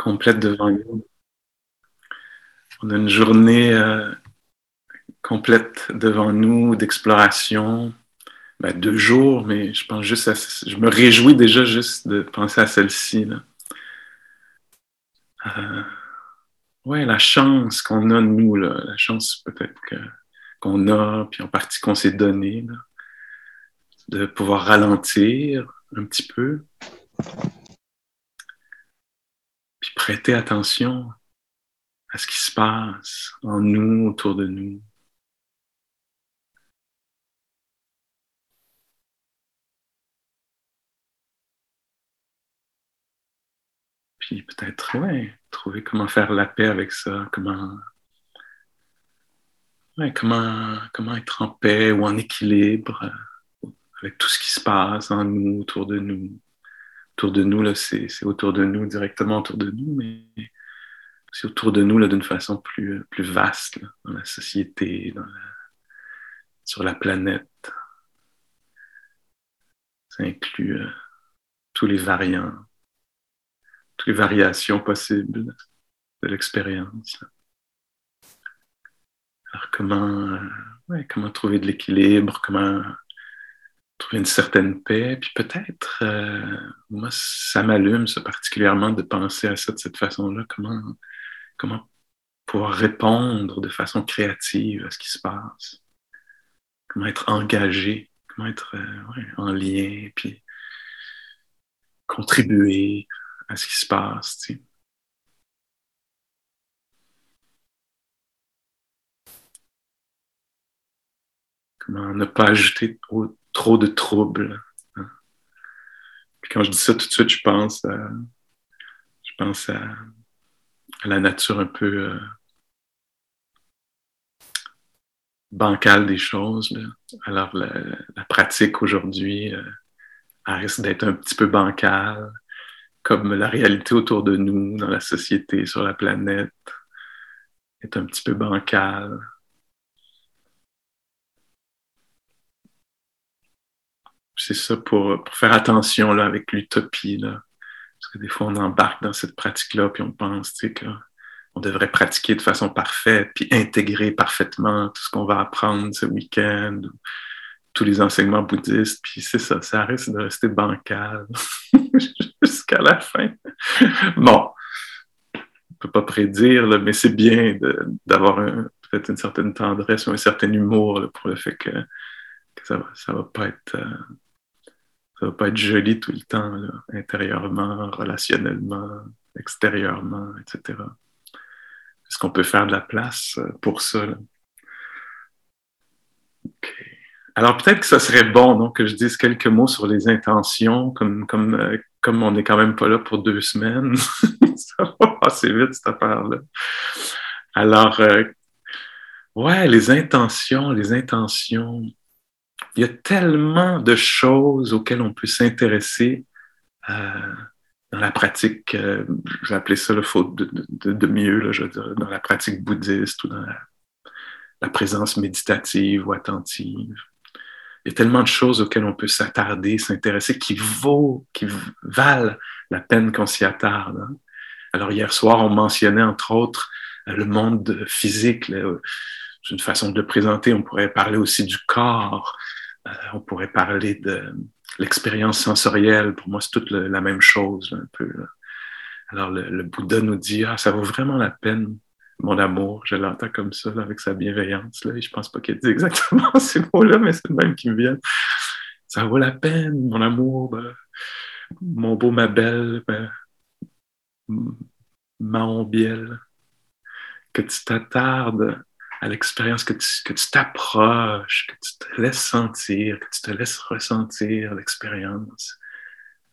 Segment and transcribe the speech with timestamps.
[0.00, 1.06] complète devant nous.
[2.82, 4.10] On a une journée euh,
[5.20, 7.92] complète devant nous d'exploration.
[8.60, 12.62] Ben, deux jours, mais je pense juste à, je me réjouis déjà juste de penser
[12.62, 13.26] à celle-ci.
[15.46, 15.82] Euh,
[16.86, 19.78] ouais, la chance qu'on a, nous, la chance peut-être
[20.60, 22.66] qu'on a, puis en partie qu'on s'est donné,
[24.08, 26.64] de pouvoir ralentir un petit peu,
[30.00, 31.12] prêter attention
[32.10, 34.82] à ce qui se passe en nous, autour de nous.
[44.18, 44.76] Puis peut-être,
[45.50, 47.78] trouver comment faire la paix avec ça, comment,
[50.14, 53.12] comment, comment être en paix ou en équilibre
[54.02, 56.40] avec tout ce qui se passe en nous, autour de nous.
[57.20, 60.26] Autour de nous, là, c'est, autour de nous, directement autour de nous, mais
[61.30, 65.12] c'est autour de nous là, d'une façon plus, plus vaste, dans la société,
[66.64, 67.72] sur la planète.
[70.08, 70.88] Ça inclut euh,
[71.74, 72.54] tous les variants
[73.98, 75.54] toutes les variations possibles
[76.22, 77.22] de l'expérience.
[79.52, 80.40] Alors comment,
[80.88, 82.82] euh, comment trouver de l'équilibre, comment
[84.00, 86.56] trouver une certaine paix, puis peut-être, euh,
[86.90, 90.82] moi, ça m'allume, ça particulièrement, de penser à ça de cette façon-là, comment,
[91.58, 91.88] comment
[92.46, 95.82] pouvoir répondre de façon créative à ce qui se passe,
[96.88, 100.42] comment être engagé, comment être euh, en lien, puis
[102.06, 103.06] contribuer,
[103.48, 104.38] à ce qui se passe.
[104.38, 104.62] Tu
[111.78, 112.98] Comment ne pas ajouter
[113.52, 114.62] trop, de troubles.
[116.40, 118.10] Puis quand je dis ça, tout de suite, je pense à,
[119.22, 119.80] je pense à,
[121.04, 122.20] la nature un peu euh,
[125.50, 126.76] bancale des choses.
[127.24, 129.62] Alors, la, pratique aujourd'hui, euh,
[130.46, 132.32] risque d'être un petit peu bancale
[133.02, 136.52] comme la réalité autour de nous, dans la société, sur la planète,
[137.82, 139.18] est un petit peu bancale.
[144.42, 147.20] C'est ça pour, faire attention là, avec l'utopie.
[147.20, 152.34] Parce que des fois, on embarque dans cette pratique-là, puis on pense qu'on devrait pratiquer
[152.34, 156.80] de façon parfaite, puis intégrer parfaitement tout ce qu'on va apprendre ce week-end,
[157.74, 161.26] tous les enseignements bouddhistes, puis c'est ça, ça risque de rester bancal.
[162.42, 163.30] jusqu'à la fin.
[164.16, 164.50] bon,
[165.34, 167.58] on ne peut pas prédire, mais c'est bien
[168.06, 171.70] d'avoir peut-être une certaine tendresse ou un certain humour pour le fait que,
[172.64, 173.76] ça ne va, pas être...
[173.76, 173.96] Euh,
[175.26, 176.52] va pas être joli tout le temps,
[176.92, 179.02] intérieurement, relationnellement,
[179.38, 180.78] extérieurement, etc.
[182.10, 184.06] Est-ce qu'on peut faire de la place euh, pour ça?
[187.36, 191.26] Alors peut-être que ce serait bon que je dise quelques mots sur les intentions, comme,
[191.54, 193.94] euh, on n'est quand même pas là pour deux semaines.
[194.56, 196.38] ça va passer vite cette affaire-là.
[197.54, 198.24] Alors, euh,
[199.34, 201.82] ouais, les intentions, les intentions.
[202.76, 206.24] Il y a tellement de choses auxquelles on peut s'intéresser
[206.88, 207.32] euh,
[207.92, 211.50] dans la pratique, je vais appeler ça le faute de, mieux,
[211.96, 213.44] dans la pratique bouddhiste ou dans
[214.62, 216.94] la présence méditative ou attentive
[217.84, 220.58] il y a tellement de choses auxquelles on peut s'attarder, s'intéresser, qui
[221.32, 221.46] qui
[221.82, 222.36] valent
[222.70, 223.98] la peine qu'on s'y attarde.
[223.98, 224.16] Hein.
[224.72, 226.70] Alors hier soir, on mentionnait entre autres
[227.06, 228.52] le monde physique.
[229.42, 230.52] C'est une façon de le présenter.
[230.52, 232.36] On pourrait parler aussi du corps.
[232.88, 234.34] Euh, on pourrait parler de
[234.78, 236.14] l'expérience sensorielle.
[236.14, 238.10] Pour moi, c'est toute la même chose un peu.
[239.08, 241.78] Alors le, Bouddha nous dit ah, ça vaut vraiment la peine
[242.22, 244.84] mon amour, je l'entends comme ça, avec sa bienveillance.
[244.84, 247.70] Là, et je pense pas qu'elle dit exactement ces mots-là, mais c'est le même qui
[247.70, 248.00] me viennent.
[248.86, 250.74] Ça vaut la peine, mon amour, ben,
[251.60, 253.10] mon beau, ma belle, ben,
[255.18, 256.18] ma ombielle,
[257.32, 258.62] que tu t'attardes
[259.00, 264.54] à l'expérience, que tu, t'approches, que tu te laisses sentir, que tu te laisses ressentir
[264.54, 265.58] l'expérience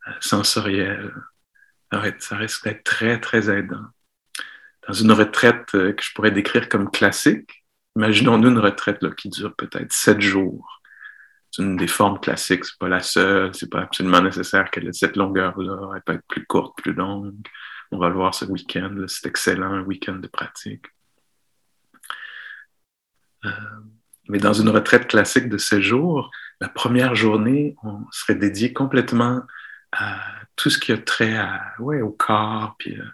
[0.08, 1.14] euh, sensorielle.
[2.20, 3.86] Ça risque d'être très, très aidant
[4.88, 7.64] dans une retraite euh, que je pourrais décrire comme classique.
[7.96, 10.82] Imaginons-nous une retraite là, qui dure peut-être sept jours.
[11.52, 14.94] C'est une des formes classiques, c'est pas la seule, c'est pas absolument nécessaire qu'elle ait
[14.94, 15.92] cette longueur-là.
[15.96, 17.34] Elle peut être plus courte, plus longue.
[17.92, 19.06] On va le voir ce week-end.
[19.08, 20.86] C'est excellent, un week-end de pratique.
[23.48, 23.52] Euh,
[24.30, 29.42] mais dans une retraite classique de sept jours, la première journée, on serait dédié complètement
[29.92, 30.20] à
[30.56, 31.40] tout ce qui a trait
[31.80, 33.06] ouais, au corps, puis euh,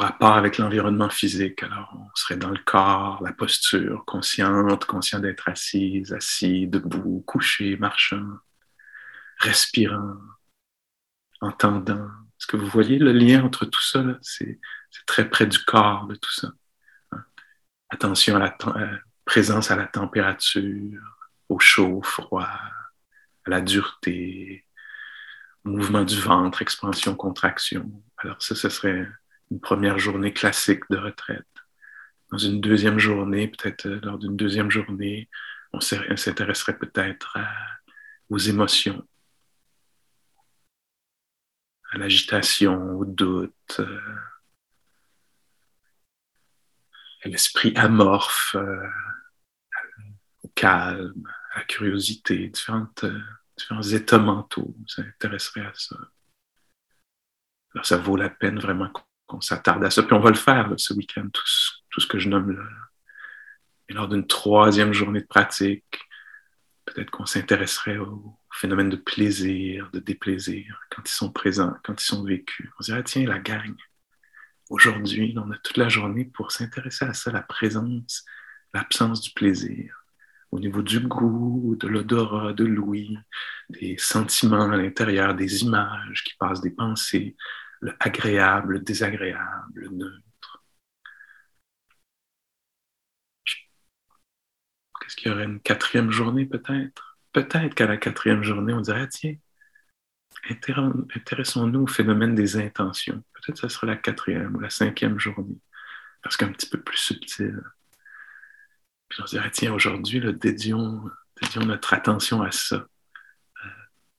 [0.00, 1.62] rapport avec l'environnement physique.
[1.62, 7.76] Alors, on serait dans le corps, la posture, consciente, conscient d'être assise, assis, debout, couché,
[7.76, 8.26] marchant,
[9.38, 10.16] respirant,
[11.40, 12.08] entendant.
[12.38, 14.04] Est-ce que vous voyez le lien entre tout ça?
[14.20, 14.58] C'est
[15.06, 16.48] très près du corps de tout ça.
[17.88, 21.00] Attention à la euh, présence à la température,
[21.48, 24.64] au chaud, au froid, à la dureté,
[25.64, 27.90] mouvement du ventre, expansion, contraction.
[28.18, 29.06] Alors ça, ce serait
[29.50, 31.46] une première journée classique de retraite.
[32.32, 35.28] Dans une deuxième journée, peut-être euh, lors d'une deuxième journée,
[35.72, 37.38] on s'intéresserait peut-être
[38.30, 39.06] aux émotions,
[41.92, 44.00] à l'agitation, au doute, euh,
[47.24, 48.86] l'esprit amorphe, euh,
[50.42, 51.22] au calme,
[51.52, 53.04] à la curiosité, différentes,
[53.56, 54.74] différents états mentaux.
[54.86, 55.96] Ça intéresserait à ça.
[57.74, 58.90] Alors, ça vaut la peine vraiment
[59.26, 60.02] qu'on s'attarde à ça.
[60.02, 61.42] Puis on va le faire ce week-end, tout,
[61.98, 62.62] ce que je nomme là.
[63.88, 66.00] Et lors d'une troisième journée de pratique,
[66.86, 72.06] peut-être qu'on s'intéresserait aux phénomènes de plaisir, de déplaisir, quand ils sont présents, quand ils
[72.06, 72.70] sont vécus.
[72.78, 73.76] On dirait, tiens, la gang,
[74.70, 78.24] aujourd'hui, on a toute la journée pour s'intéresser à ça, la présence,
[78.74, 80.04] l'absence du plaisir,
[80.50, 83.18] au niveau du goût, de l'odorat, de l'ouïe,
[83.70, 87.36] des sentiments à l'intérieur, des images qui passent, des pensées,
[87.80, 90.64] le agréable, le désagréable, le neutre.
[95.00, 97.18] Qu'est-ce qu'il y aurait une quatrième journée peut-être?
[97.32, 99.36] Peut-être qu'à la quatrième journée, on dirait, tiens,
[100.50, 103.22] intéressons-nous au phénomène des intentions.
[103.34, 105.58] Peut-être que ce sera la quatrième ou la cinquième journée,
[106.22, 107.60] parce qu'un petit peu plus subtil.
[109.08, 111.04] Puis on se dirait, tiens, aujourd'hui, dédions,
[111.40, 112.76] dédions notre attention à ça,
[113.64, 113.68] euh,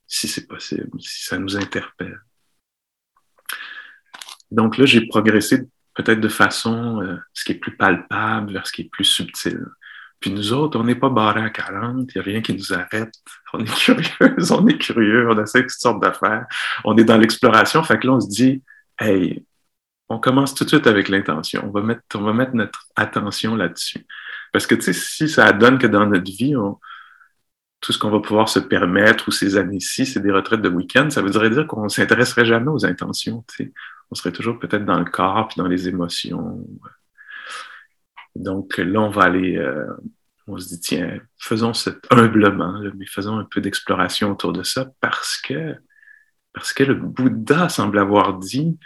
[0.08, 2.22] si c'est possible, si ça nous interpelle.
[4.52, 8.72] Donc là, j'ai progressé peut-être de façon, euh, ce qui est plus palpable vers ce
[8.72, 9.66] qui est plus subtil.
[10.20, 12.74] Puis nous autres, on n'est pas barré à 40, il n'y a rien qui nous
[12.74, 13.14] arrête.
[13.54, 16.46] On est curieux, on est curieux, on essaie toutes sortes d'affaires.
[16.84, 18.64] On est dans l'exploration, fait que là, on se dit,
[19.00, 19.46] hey,
[20.10, 21.64] on commence tout de suite avec l'intention.
[21.66, 24.06] On va mettre, on va mettre notre attention là-dessus.
[24.54, 26.54] Parce que, tu sais, si ça donne que dans notre vie,
[27.82, 31.10] tout ce qu'on va pouvoir se permettre ou ces années-ci, c'est des retraites de week-end,
[31.10, 33.44] ça voudrait dire qu'on ne s'intéresserait jamais aux intentions.
[33.48, 33.74] Tu sais
[34.12, 36.66] on serait toujours peut-être dans le corps, puis dans les émotions.
[38.38, 39.86] Donc là, on va aller, euh,
[40.48, 44.90] on se dit, tiens, faisons cet humblement, mais faisons un peu d'exploration autour de ça
[45.02, 45.76] parce que,
[46.54, 48.78] parce que le Bouddha semble avoir dit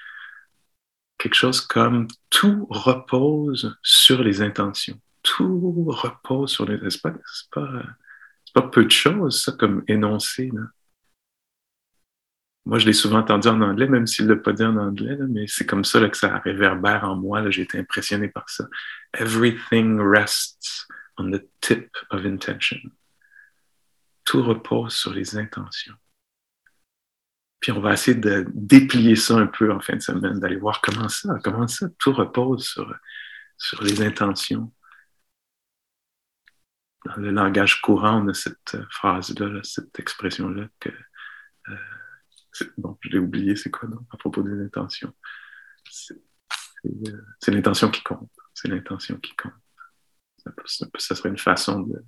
[1.18, 5.00] quelque chose comme tout repose sur les intentions.
[5.24, 6.80] Tout repose sur les...
[6.90, 7.14] C'est pas,
[7.52, 7.84] pas,
[8.54, 10.52] pas peu de choses, ça, comme énoncé.
[12.66, 15.18] Moi, je l'ai souvent entendu en anglais, même s'il ne l'a pas dit en anglais,
[15.30, 17.50] mais c'est comme ça que ça réverbère en moi.
[17.50, 18.68] J'ai été impressionné par ça.
[19.14, 20.88] Everything rests
[21.18, 22.80] on the tip of intention.
[24.24, 25.96] Tout repose sur les intentions.
[27.60, 30.82] Puis on va essayer de déplier ça un peu en fin de semaine, d'aller voir
[30.82, 32.96] comment ça, comment ça, tout repose sur,
[33.58, 34.72] sur les intentions.
[37.06, 40.90] Dans le langage courant, on a cette phrase-là, cette expression-là que
[41.70, 41.76] euh,
[42.78, 45.14] Bon, je l'ai oublié, c'est quoi à propos des intentions?
[45.90, 46.16] C'est
[46.86, 48.30] euh, l'intention qui compte.
[48.54, 49.54] C'est l'intention qui compte.
[50.98, 52.04] Ça, serait une façon de,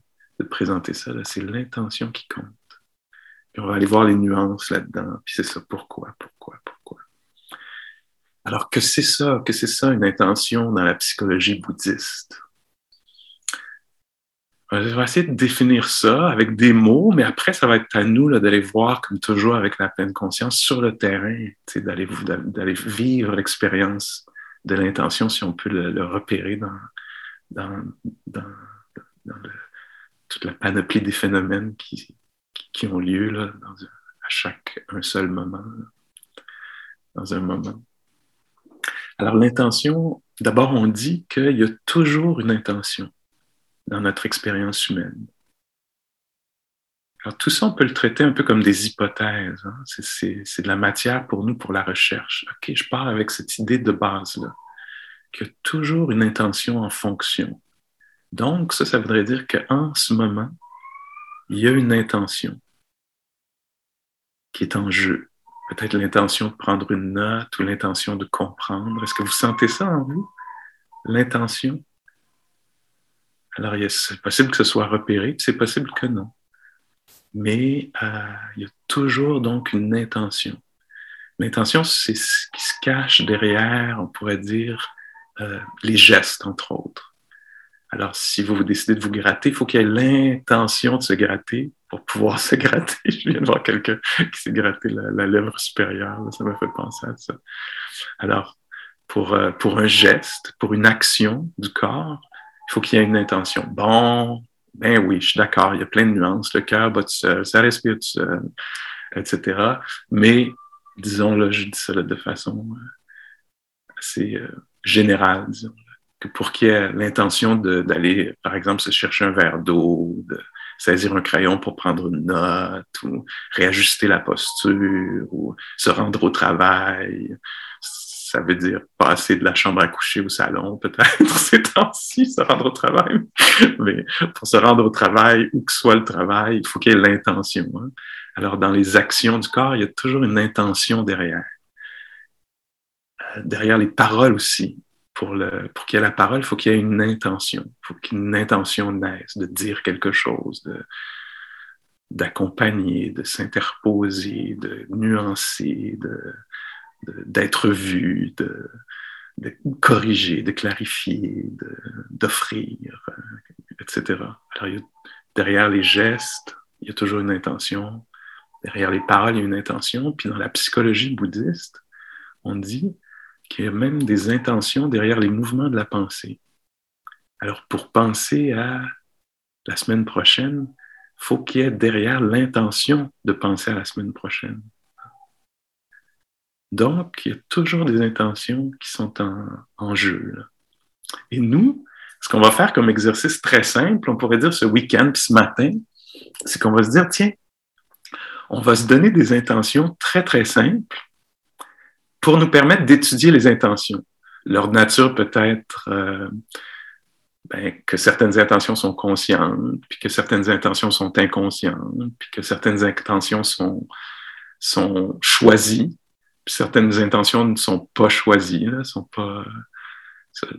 [0.50, 1.12] présenter ça.
[1.24, 2.46] C'est l'intention qui compte.
[3.54, 5.20] Puis on va aller voir les nuances là-dedans.
[5.24, 7.00] Puis c'est ça, pourquoi, pourquoi, pourquoi.
[8.44, 12.42] Alors que c'est ça, que c'est ça une intention dans la psychologie bouddhiste?
[14.74, 17.96] Euh, je vais essayer de définir ça avec des mots, mais après, ça va être
[17.96, 23.36] à nous d'aller voir, comme toujours avec la pleine conscience, sur le terrain, d'aller, vivre
[23.36, 24.25] l'expérience
[24.65, 26.80] de l'intention, si on peut le, repérer dans,
[27.51, 27.84] dans,
[28.25, 28.46] dans,
[30.27, 32.15] toute la panoplie des phénomènes qui,
[32.72, 35.63] qui, ont lieu là, à chaque un seul moment,
[37.13, 37.84] dans un moment.
[39.20, 43.12] Alors l'intention, d'abord on dit qu'il y a toujours une intention
[43.88, 45.28] dans notre expérience humaine.
[47.24, 49.63] Alors tout ça, on peut le traiter un peu comme des hypothèses.
[49.66, 49.84] Hein.
[49.86, 52.46] C'est de la matière pour nous, pour la recherche.
[52.52, 54.54] OK, je pars avec cette idée de base-là,
[55.32, 57.62] qu'il y a toujours une intention en fonction.
[58.34, 60.50] Donc, ça, ça voudrait dire qu'en ce moment,
[61.50, 62.60] il y a une intention
[64.52, 65.30] qui est en jeu.
[65.70, 69.02] Peut-être l'intention de prendre une note ou l'intention de comprendre.
[69.02, 70.30] Est-ce que vous sentez ça en vous?
[71.06, 71.84] L'intention?
[73.58, 76.32] Alors, c'est possible que ce soit repéré, c'est possible que non.
[77.34, 80.60] Mais euh, il y a toujours donc une intention.
[81.40, 84.94] L'intention, c'est ce qui se cache derrière, on pourrait dire,
[85.42, 87.16] euh, les gestes, entre autres.
[87.90, 91.04] Alors, si vous, vous décidez de vous gratter, il faut qu'il y ait l'intention de
[91.04, 92.96] se gratter pour pouvoir se gratter.
[93.06, 96.20] Je viens de voir quelqu'un qui s'est gratté la, lèvre supérieure.
[96.32, 97.36] Ça m'a fait penser à ça.
[98.18, 98.58] Alors,
[99.08, 102.22] pour, euh, pour un geste, pour une action du corps,
[102.70, 103.65] il faut qu'il y ait une intention.
[103.67, 104.43] Bon,
[104.74, 106.53] ben oui, je suis d'accord, il y a plein de nuances.
[106.53, 108.41] Le cœur bat tout seul, ça respire tout seul,
[109.15, 109.79] etc.
[110.12, 110.51] Mais,
[110.98, 114.48] disons, là, je dis ça de façon euh, assez euh,
[114.84, 115.75] générale, disons.
[116.20, 120.39] Que pour qu'il y ait l'intention d'aller, par exemple, se chercher un verre d'eau, de
[120.77, 126.29] saisir un crayon pour prendre une note, ou réajuster la posture, ou se rendre au
[126.29, 127.38] travail,
[128.34, 132.42] ça veut dire passer de la chambre à coucher au salon, peut-être ces temps-ci, se
[132.42, 133.20] rendre au travail.
[133.78, 136.96] Mais pour se rendre au travail, où que soit le travail, il faut qu'il y
[136.96, 137.72] ait l'intention.
[137.75, 137.92] Hein.
[138.36, 141.46] Alors, dans les actions du corps, il y a toujours une intention derrière.
[143.22, 144.80] Euh, derrière les paroles aussi.
[145.13, 145.36] Pour,
[145.75, 147.63] pour qu'il y ait la parole, il faut qu'il y ait une intention.
[147.68, 150.63] Il faut qu'il y ait une intention naisse, de dire quelque chose,
[152.10, 156.34] d'accompagner, de s'interposer, de nuancer, de,
[157.26, 158.70] d'être vu, de,
[159.82, 161.50] corriger, de clarifier,
[162.10, 163.14] d'offrir, euh,
[163.82, 164.24] etc.
[164.60, 164.80] Alors,
[165.36, 168.06] derrière les gestes, il y a toujours une intention.
[168.64, 170.12] Derrière les paroles, il y a une intention.
[170.14, 171.82] Puis dans la psychologie bouddhiste,
[172.44, 172.96] on dit
[173.50, 176.40] qu'il y a même des intentions derrière les mouvements de la pensée.
[177.40, 178.84] Alors, pour penser à
[179.68, 180.68] la semaine prochaine,
[181.18, 184.62] faut qu'il y ait derrière l'intention de penser à la semaine prochaine.
[186.74, 189.13] Donc, il y a toujours des intentions qui sont
[189.77, 190.34] en, jeu.
[191.30, 191.86] Et nous,
[192.20, 195.34] ce qu'on va faire comme exercice très simple, on pourrait dire ce week-end, puis ce
[195.34, 195.70] matin,
[196.46, 197.30] c'est qu'on va se dire, tiens,
[198.50, 200.98] on va se donner des intentions très, très simples
[202.20, 204.03] pour nous permettre d'étudier les intentions.
[204.44, 206.27] Leur nature peut être euh,
[207.51, 211.77] ben, que certaines intentions sont conscientes, puis que certaines intentions sont inconscientes,
[212.18, 213.88] puis que certaines intentions sont,
[214.60, 216.00] sont choisies,
[216.46, 219.46] certaines intentions ne sont pas choisies, ne sont pas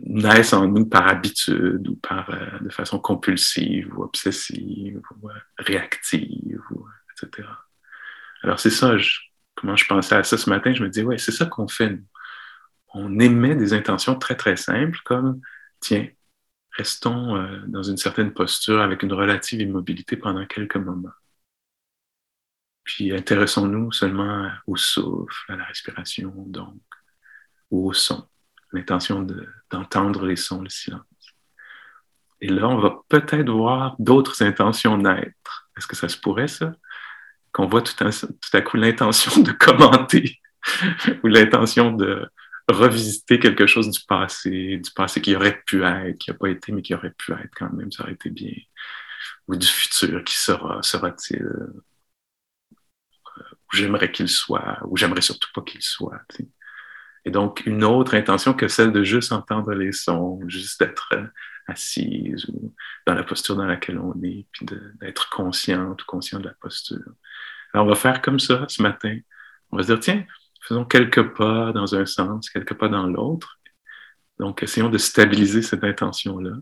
[0.03, 5.33] naissent en nous par habitude ou par euh, de façon compulsive ou obsessive ou euh,
[5.57, 7.47] réactive, ou, etc.
[8.43, 8.95] Alors c'est ça,
[9.55, 11.89] comment je pensais à ça ce matin, je me disais, ouais, c'est ça qu'on fait.
[11.89, 12.03] Nous.
[12.93, 15.41] On émet des intentions très très simples comme,
[15.81, 16.07] tiens,
[16.71, 21.09] restons euh, dans une certaine posture avec une relative immobilité pendant quelques moments.
[22.85, 26.79] Puis intéressons-nous seulement au souffle, à la respiration, donc,
[27.71, 28.27] ou au son,
[28.71, 29.27] l'intention
[29.71, 31.01] d'entendre les sons, le silence.
[32.41, 35.69] Et là, on va peut-être voir d'autres intentions naître.
[35.75, 36.73] Est-ce que ça se pourrait, ça?
[37.51, 37.95] Qu'on voit tout,
[38.53, 40.39] à coup l'intention de commenter
[41.23, 42.29] ou l'intention de
[42.69, 46.71] revisiter quelque chose du passé, du passé qui aurait pu être, qui n'a pas été,
[46.71, 48.53] mais qui aurait pu être quand même, ça aurait été bien.
[49.47, 51.47] Ou du futur, qui sera, sera-t-il?
[53.75, 56.21] J'aimerais qu'il soit, ou j'aimerais surtout pas qu'il soit.
[57.25, 61.25] Et donc, une autre intention que celle de juste entendre les sons, juste d'être euh,
[61.67, 62.73] assise ou
[63.07, 64.65] dans la posture dans laquelle on est, puis
[65.01, 67.03] d'être consciente ou conscient de la posture.
[67.73, 69.17] Alors, on va faire comme ça ce matin.
[69.71, 70.25] On va se dire, tiens,
[70.61, 73.59] faisons quelques pas dans un sens, quelques pas dans l'autre.
[74.39, 76.57] Donc, essayons de stabiliser cette intention-là.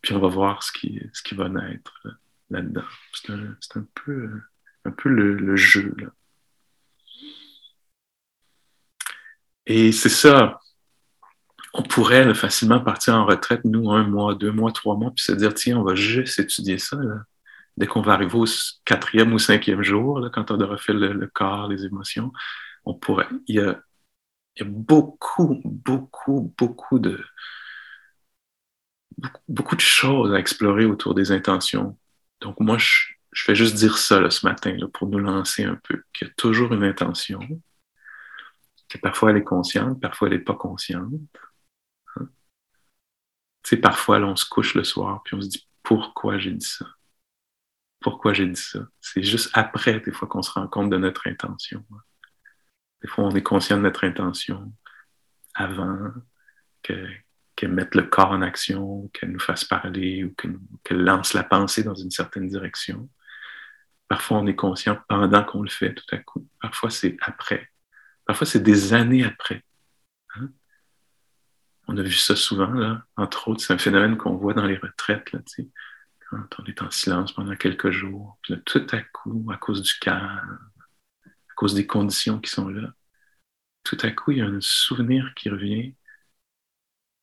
[0.00, 2.02] Puis on va voir ce qui, ce qui va naître
[2.50, 2.84] là-dedans.
[3.12, 4.30] C'est un, un, peu,
[4.84, 5.94] un peu le, le jeu.
[5.98, 6.08] Là.
[9.66, 10.60] Et c'est ça.
[11.74, 15.32] On pourrait facilement partir en retraite, nous, un mois, deux mois, trois mois, puis se
[15.32, 16.98] dire, tiens, on va juste étudier ça.
[17.76, 18.44] Dès qu'on va arriver au
[18.84, 22.32] quatrième ou cinquième jour, là, quand on aura fait le, corps, les émotions,
[22.84, 23.28] on pourrait.
[23.46, 23.80] Il y a,
[24.64, 27.24] beaucoup, beaucoup, beaucoup de,
[29.48, 31.98] beaucoup, de choses à explorer autour des intentions.
[32.40, 35.64] Donc, moi, je, je fais juste dire ça là, ce matin là, pour nous lancer
[35.64, 37.40] un peu, qu'il y a toujours une intention,
[38.98, 41.12] parfois elle est consciente, parfois elle n'est pas consciente.
[42.16, 42.28] Hein?
[43.62, 46.66] Tu sais, parfois, on se couche le soir, puis on se dit pourquoi j'ai dit
[46.66, 46.86] ça?
[48.00, 48.80] Pourquoi j'ai dit ça?
[49.00, 51.84] C'est juste après, des fois, qu'on se rend compte de notre intention.
[51.92, 52.00] Hein.
[53.02, 54.72] Des fois, on est conscient de notre intention
[55.54, 56.12] avant
[56.82, 57.24] qu'elle
[57.62, 61.94] mette le corps en action, qu'elle nous fasse parler ou qu'elle lance la pensée dans
[61.94, 63.08] une certaine direction.
[64.08, 66.48] Parfois, on est conscient pendant qu'on le fait tout à coup.
[66.60, 67.71] Parfois, c'est après.
[68.24, 69.64] Parfois, c'est des années après.
[70.36, 70.50] Hein.
[71.88, 73.04] On a vu ça souvent, là.
[73.16, 75.40] entre autres, c'est un phénomène qu'on voit dans les retraites, là,
[76.30, 78.38] quand on est en silence pendant quelques jours.
[78.42, 80.58] Puis tout à coup, à cause du calme,
[81.26, 82.94] à cause des conditions qui sont là,
[83.84, 85.94] tout à coup, il y a un souvenir qui revient.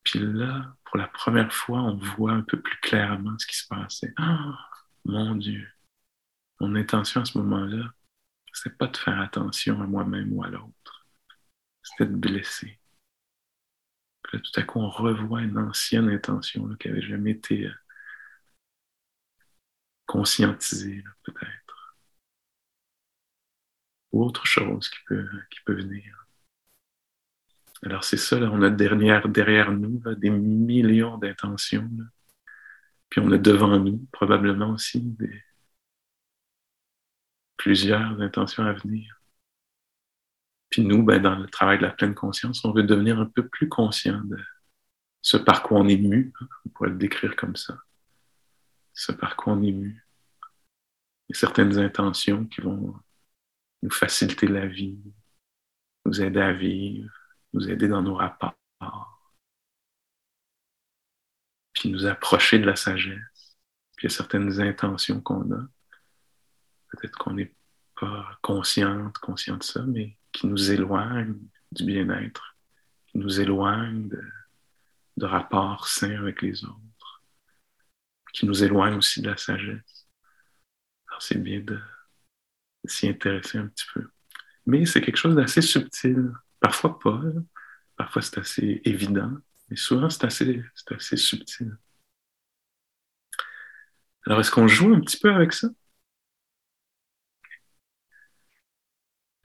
[0.03, 3.67] Puis là, pour la première fois, on voit un peu plus clairement ce qui se
[3.67, 4.13] passait.
[4.17, 4.57] Ah,
[5.05, 5.67] mon Dieu.
[6.59, 7.93] Mon intention à ce moment-là,
[8.61, 11.07] c'était pas de faire attention à moi-même ou à l'autre.
[11.81, 12.77] C'était de blesser.
[14.23, 17.73] Puis là, tout à coup, on revoit une ancienne intention qui n'avait jamais été euh,
[20.05, 21.95] conscientisée, peut-être.
[24.11, 26.27] Ou autre chose qui peut, qui peut venir.
[27.83, 31.89] Alors c'est ça, on a derrière, derrière nous des millions d'intentions.
[33.09, 35.43] Puis on a devant nous probablement aussi des,
[37.59, 39.21] plusieurs intentions à venir.
[40.69, 43.47] Puis nous, ben, dans le travail de la pleine conscience, on veut devenir un peu
[43.47, 44.37] plus conscient de
[45.21, 47.77] ce par quoi on est mu, hein, on pourrait le décrire comme ça.
[48.93, 50.05] Ce par quoi on est mu.
[51.29, 52.95] A certaines intentions qui vont
[53.83, 54.97] nous faciliter la vie,
[56.05, 57.13] nous aider à vivre,
[57.53, 58.55] nous aider dans nos rapports,
[61.73, 63.57] puis nous approcher de la sagesse.
[63.97, 65.67] Puis il y a certaines intentions qu'on a,
[66.89, 67.53] peut-être qu'on n'est
[67.99, 71.35] pas consciente, conscient de ça, mais qui nous éloignent
[71.71, 72.55] du bien-être,
[73.07, 74.21] qui nous éloignent de,
[75.17, 77.23] de rapports sains avec les autres,
[78.33, 80.07] qui nous éloignent aussi de la sagesse.
[81.09, 81.79] Alors c'est bien de
[82.85, 84.07] s'y intéresser un petit peu.
[84.65, 86.31] Mais c'est quelque chose d'assez subtil.
[86.59, 87.21] Parfois pas.
[87.95, 89.33] Parfois c'est assez évident.
[89.69, 91.77] Mais souvent c'est assez, assez subtil.
[94.25, 95.67] Alors est-ce qu'on joue un petit peu avec ça?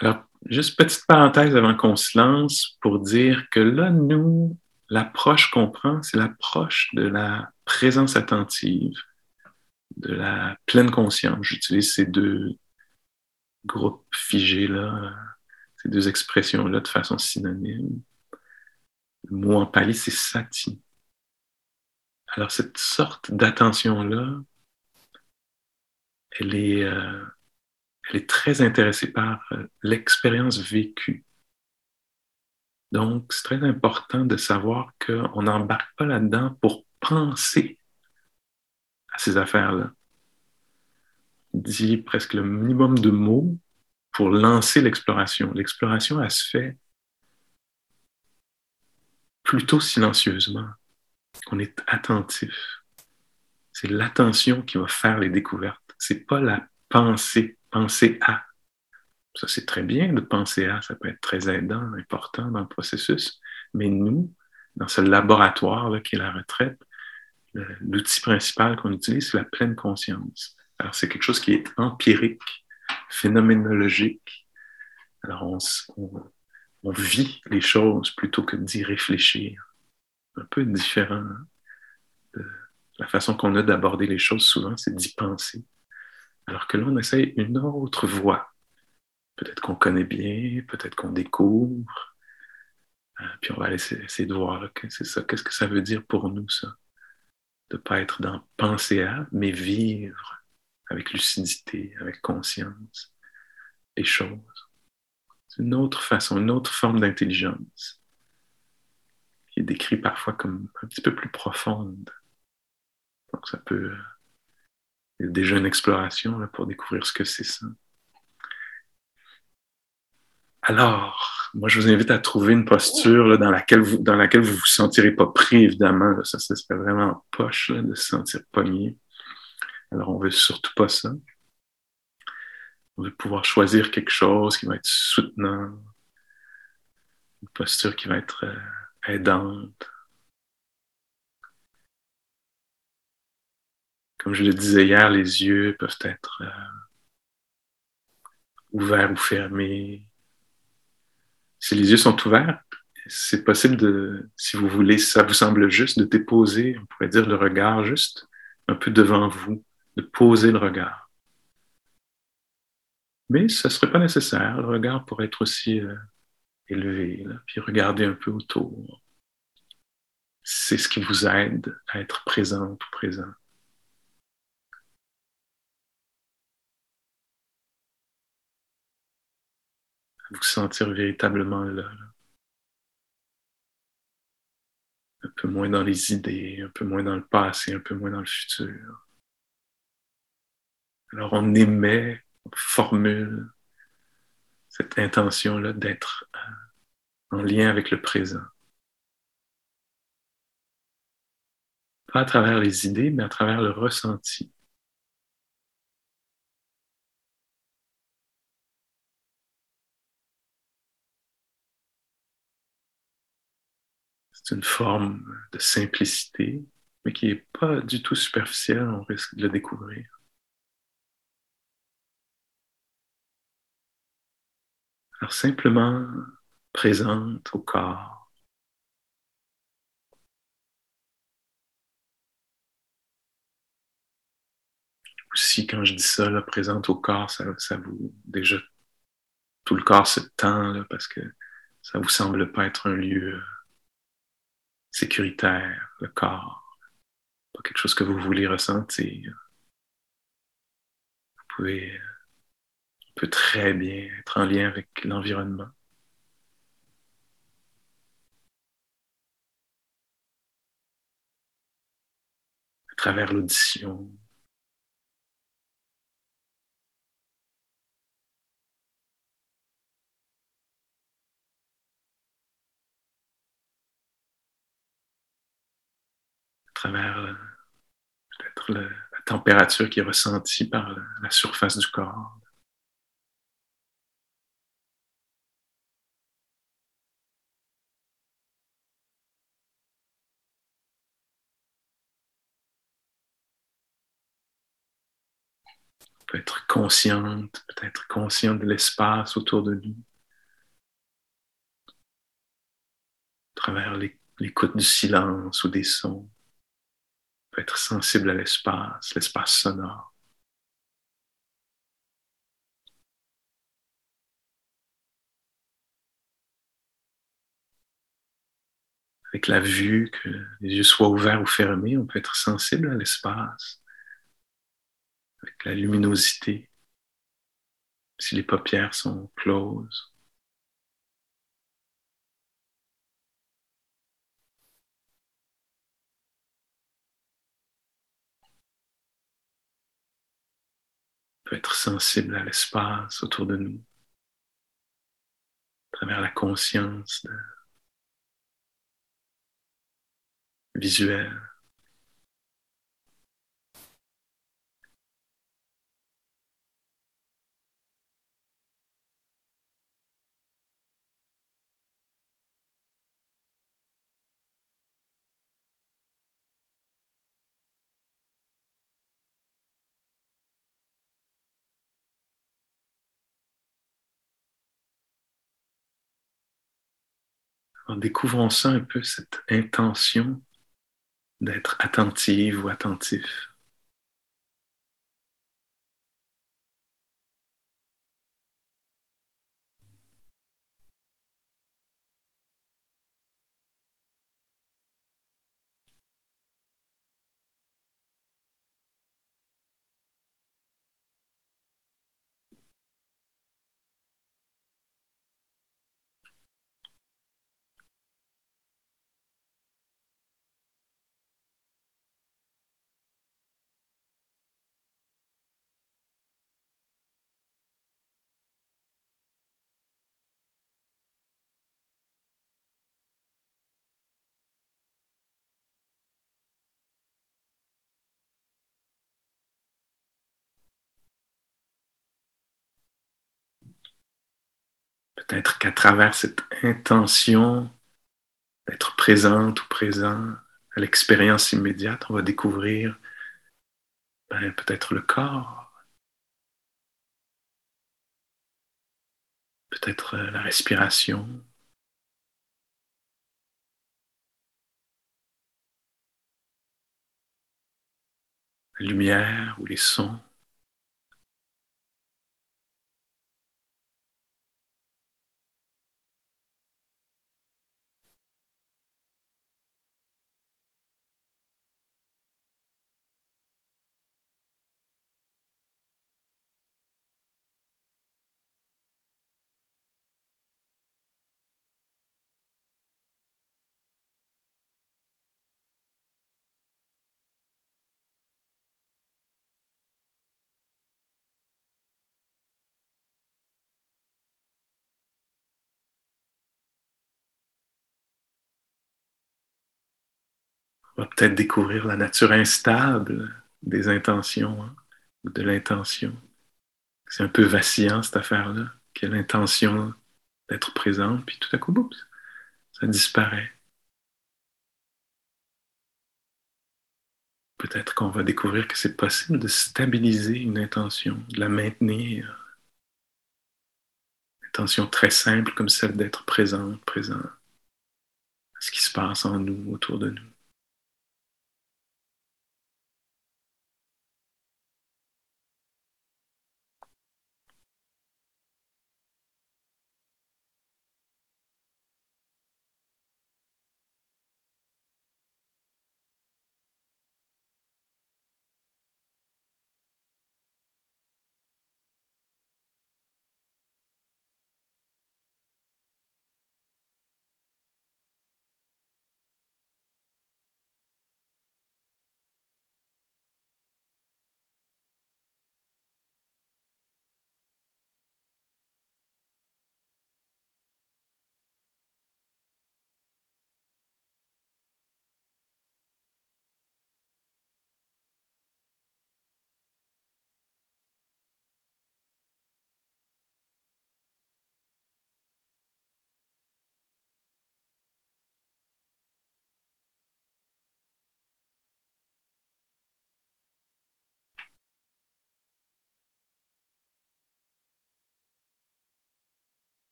[0.00, 4.56] Alors, juste petite parenthèse avant qu'on se lance pour dire que là, nous,
[4.88, 8.96] l'approche qu'on prend, c'est l'approche de la présence attentive,
[9.96, 11.38] de la pleine conscience.
[11.42, 12.56] J'utilise ces deux
[13.66, 15.12] groupes figés-là
[15.78, 18.02] ces deux expressions-là de façon synonyme.
[19.24, 20.80] Le mot en pali, c'est sati.
[22.34, 24.40] Alors, cette sorte d'attention-là,
[26.32, 27.24] elle est, euh,
[28.08, 31.24] elle est très intéressée par euh, l'expérience vécue.
[32.90, 37.78] Donc, c'est très important de savoir qu'on n'embarque pas là-dedans pour penser
[39.12, 39.92] à ces affaires-là.
[41.52, 43.58] Dit presque le minimum de mots
[44.12, 45.52] pour lancer l'exploration.
[45.52, 46.78] L'exploration, elle se fait
[49.42, 50.68] plutôt silencieusement.
[51.50, 52.82] On est attentif.
[53.72, 55.94] C'est l'attention qui va faire les découvertes.
[55.98, 58.42] C'est pas la pensée, penser à.
[59.34, 62.68] Ça, c'est très bien de penser à, ça peut être très aidant, important dans le
[62.68, 63.40] processus.
[63.74, 64.34] Mais nous,
[64.76, 66.80] dans ce laboratoire là, qui est la retraite,
[67.80, 70.56] l'outil principal qu'on utilise, c'est la pleine conscience.
[70.78, 72.42] Alors, c'est quelque chose qui est empirique,
[73.10, 74.48] phénoménologique.
[75.22, 75.58] Alors,
[75.96, 79.74] on, vit les choses plutôt que d'y réfléchir.
[80.36, 81.24] Un peu différent.
[82.34, 82.44] De
[82.98, 85.64] la façon qu'on a d'aborder les choses, souvent, c'est d'y penser.
[86.48, 88.54] Alors que là, on essaye une autre voie.
[89.36, 92.16] Peut-être qu'on connaît bien, peut-être qu'on découvre.
[93.20, 96.30] Euh, puis on va essayer de voir, c'est ça, qu'est-ce que ça veut dire pour
[96.30, 96.68] nous, ça?
[97.68, 100.42] De ne pas être dans penser à, mais vivre
[100.88, 103.14] avec lucidité, avec conscience,
[103.94, 104.70] les choses.
[105.48, 108.02] C'est une autre façon, une autre forme d'intelligence
[109.50, 112.08] qui est décrite parfois comme un petit peu plus profonde.
[113.34, 113.94] Donc ça peut...
[115.20, 117.66] Il y a déjà une exploration là, pour découvrir ce que c'est ça.
[120.62, 124.42] Alors, moi, je vous invite à trouver une posture là, dans, laquelle vous, dans laquelle
[124.42, 126.22] vous vous sentirez pas pris, évidemment.
[126.24, 128.96] Ça, ça serait vraiment poche là, de se sentir pogné.
[129.90, 131.12] Alors, on veut surtout pas ça.
[132.96, 135.78] On veut pouvoir choisir quelque chose qui va être soutenant,
[137.42, 139.88] une posture qui va être euh, aidante.
[144.18, 146.50] Comme je le disais hier, les yeux peuvent être euh,
[148.72, 150.06] ouverts ou fermés.
[151.60, 152.62] Si les yeux sont ouverts,
[153.06, 157.08] c'est possible de, si vous voulez, si ça vous semble juste, de déposer, on pourrait
[157.08, 158.28] dire, le regard juste
[158.68, 159.64] un peu devant vous
[159.96, 161.10] de poser le regard.
[163.30, 164.60] Mais ce ne serait pas nécessaire.
[164.60, 165.94] Le regard pourrait être aussi euh,
[166.68, 169.02] élevé, puis regarder un peu autour.
[170.42, 173.30] C'est ce qui vous aide à être présent ou présent.
[180.30, 181.90] Vous sentir véritablement là.
[185.22, 188.10] Un peu moins dans les idées, un peu moins dans le passé, un peu moins
[188.10, 189.08] dans le futur.
[191.12, 193.50] Alors on émet, on formule
[194.68, 198.44] cette intention-là d'être euh, en lien avec le présent.
[202.12, 204.52] Pas à travers les idées, mais à travers le ressenti.
[214.48, 216.64] C'est une forme de simplicité,
[217.04, 220.06] mais qui n'est pas du tout superficielle, on risque de le découvrir.
[225.20, 226.06] Alors simplement
[226.72, 228.30] présente au corps.
[235.34, 238.56] Aussi, quand je dis ça, présente au corps, ça, ça vous déjà
[239.64, 241.20] tout le corps se tend parce que
[241.82, 243.40] ça vous semble pas être un lieu
[244.98, 246.78] sécuritaire, le corps,
[247.52, 249.50] pas quelque chose que vous voulez ressentir.
[251.36, 252.00] Vous pouvez,
[253.14, 255.68] peut très bien être en lien avec l'environnement.
[262.90, 264.10] À travers l'audition,
[276.78, 277.34] travers euh,
[278.38, 282.38] peut-être la température qui est ressentie par la surface du corps.
[296.26, 299.96] peut être consciente, peut-être consciente de l'espace autour de nous,
[303.56, 303.96] à travers
[304.38, 306.28] l'écoute du silence ou des sons
[307.60, 310.14] être sensible à l'espace, l'espace sonore.
[319.32, 320.28] Avec la vue, que
[320.60, 323.80] les yeux soient ouverts ou fermés, on peut être sensible à l'espace,
[325.42, 326.70] avec la luminosité,
[328.18, 330.12] si les paupières sont closes.
[341.56, 343.80] Être sensible à l'espace autour de nous,
[345.92, 347.26] à travers la conscience
[350.74, 351.40] visuelle.
[377.88, 380.40] En découvrant ça un peu, cette intention
[381.40, 383.47] d'être attentive ou attentif.
[435.28, 437.70] Peut-être qu'à travers cette intention
[438.68, 440.34] d'être présente ou présent
[440.76, 442.98] à l'expérience immédiate, on va découvrir
[444.30, 445.70] ben, peut-être le corps,
[449.70, 451.26] peut-être euh, la respiration,
[458.80, 460.18] la lumière ou les sons.
[500.98, 504.76] Va peut-être découvrir la nature instable des intentions, hein,
[505.24, 506.14] de l'intention.
[507.08, 509.94] C'est un peu vacillant cette affaire-là, qui a l'intention
[510.50, 512.06] d'être présente, puis tout à coup, oups,
[512.72, 513.52] ça disparaît.
[517.58, 522.58] Peut-être qu'on va découvrir que c'est possible de stabiliser une intention, de la maintenir.
[524.42, 527.20] Une intention très simple comme celle d'être présente, présent
[528.54, 530.37] à ce qui se passe en nous, autour de nous.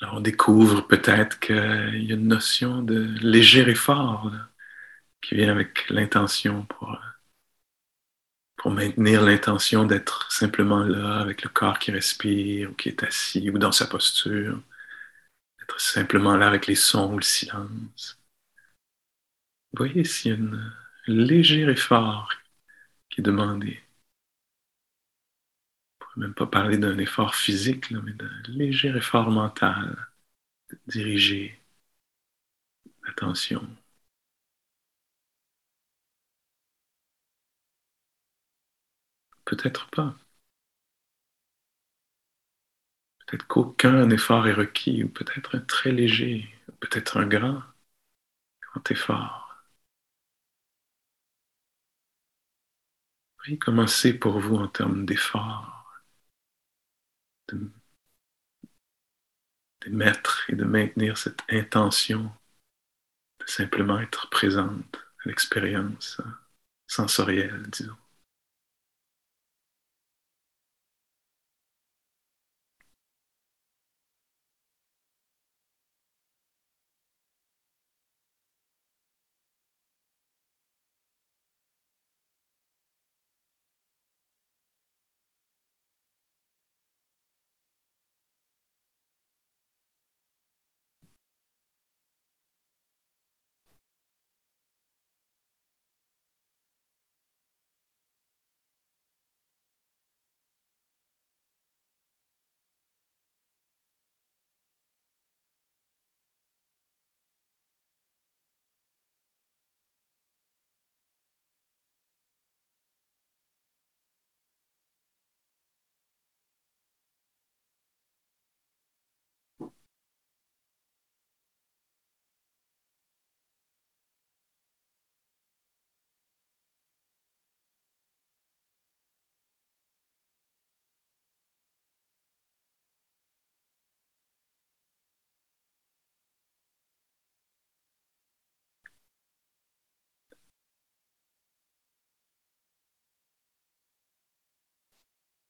[0.00, 1.56] Alors on découvre peut-être qu'il
[2.04, 4.30] y a une notion de léger effort
[5.22, 6.98] qui vient avec l'intention pour,
[8.56, 13.50] pour maintenir l'intention d'être simplement là avec le corps qui respire ou qui est assis
[13.50, 14.60] ou dans sa posture,
[15.58, 18.18] d'être simplement là avec les sons ou le silence.
[19.72, 20.72] Vous voyez s'il y a un
[21.06, 22.30] léger effort
[23.10, 23.83] qui est demandé
[26.16, 29.96] même pas parler d'un effort physique, mais d'un léger effort mental,
[30.70, 31.58] de diriger
[33.06, 33.66] l'attention.
[39.46, 40.14] Peut-être pas.
[43.26, 46.48] Peut-être qu'aucun effort est requis, ou peut-être un très léger,
[46.80, 47.60] peut-être un grand,
[48.60, 49.64] grand effort.
[53.46, 53.86] Oui, comment
[54.20, 55.73] pour vous en termes d'effort?
[57.48, 57.70] De,
[59.88, 62.32] mettre et de maintenir cette intention
[63.40, 66.20] de simplement être présente à l'expérience
[66.86, 67.96] sensorielle, disons.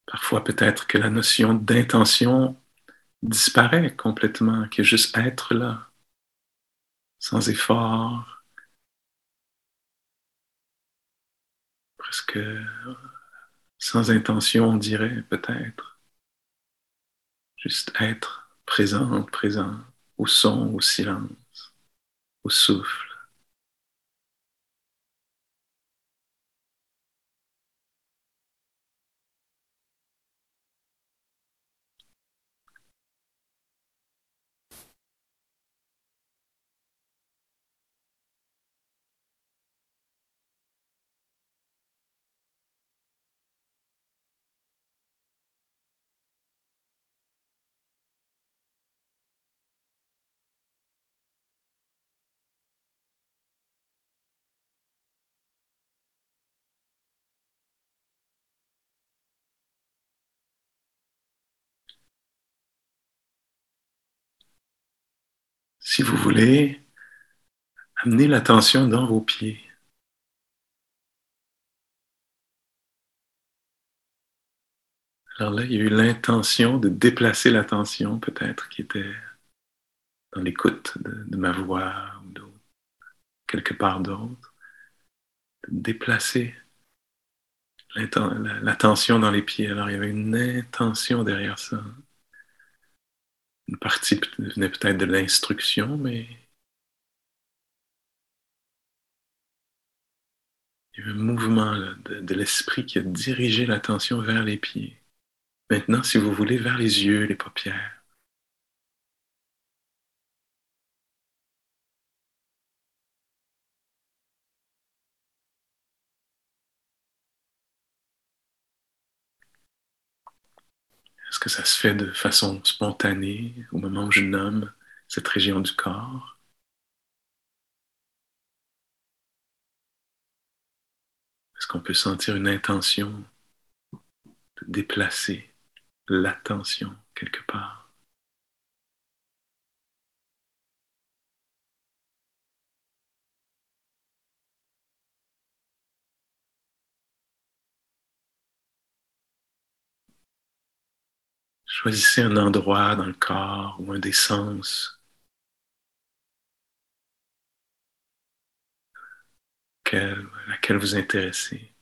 [0.07, 2.59] Parfois, peut-être que la notion d'intention
[3.23, 5.89] disparaît complètement, que juste être là,
[7.19, 8.43] sans effort,
[11.97, 12.39] presque
[13.77, 15.99] sans intention, on dirait peut-être.
[17.57, 19.79] Juste être présent, présent,
[20.17, 21.73] au son, au silence,
[22.43, 23.14] au souffle.
[65.95, 66.81] Si vous voulez,
[68.03, 69.63] amenez l'attention dans vos pieds.
[75.37, 79.09] Alors là, il y a eu l'intention de déplacer l'attention, peut-être, qui était
[80.33, 82.43] dans l'écoute de, ma voix ou de
[83.47, 84.53] quelque part d'autre.
[85.69, 86.53] De déplacer
[87.95, 89.69] l'attention dans les pieds.
[89.69, 91.81] Alors, il y avait une intention derrière ça.
[93.67, 96.27] Une partie venait peut-être de l'instruction, mais
[100.97, 104.97] il y a un mouvement de, de l'esprit qui a dirigé l'attention vers les pieds.
[105.71, 107.94] Maintenant, si vous voulez, vers les yeux, les paupières.
[121.35, 124.71] Est-ce que ça se fait de façon spontanée au moment où je nomme
[125.09, 126.39] cette région du corps?
[131.57, 133.25] Est-ce qu'on peut sentir une intention
[134.61, 135.49] de déplacer
[136.09, 137.84] l'attention quelque part?
[151.77, 155.01] Choisissez un endroit dans le corps ou un des sens
[159.91, 161.74] à laquelle vous intéressez.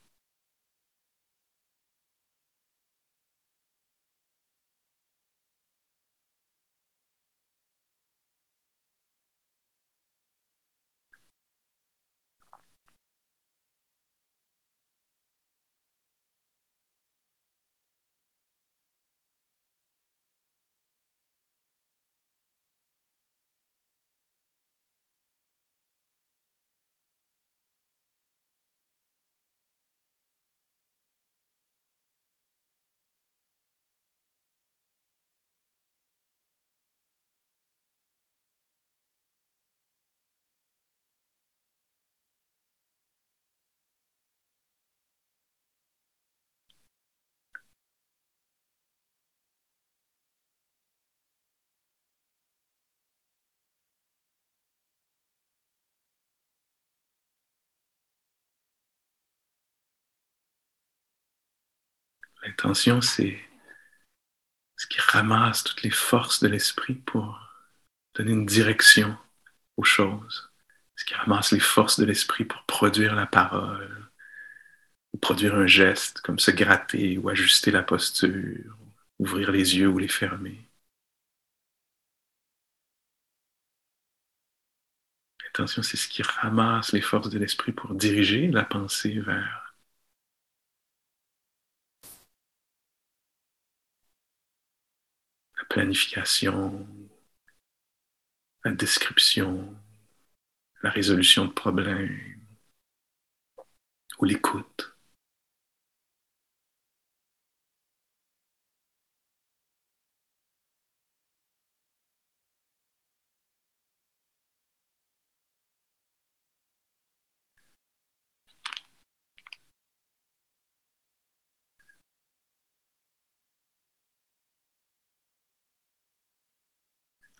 [62.43, 63.39] L'intention, c'est
[64.77, 67.39] ce qui ramasse toutes les forces de l'esprit pour
[68.15, 69.17] donner une direction
[69.77, 70.51] aux choses.
[70.95, 74.09] Ce qui ramasse les forces de l'esprit pour produire la parole,
[75.13, 78.77] ou produire un geste, comme se gratter ou ajuster la posture,
[79.19, 80.69] ouvrir les yeux ou les fermer.
[85.45, 89.62] L'intention, c'est ce qui ramasse les forces de l'esprit pour diriger la pensée vers
[95.69, 96.87] planification,
[98.65, 99.75] la description,
[100.81, 102.19] la résolution de problèmes
[104.19, 104.92] ou l'écoute.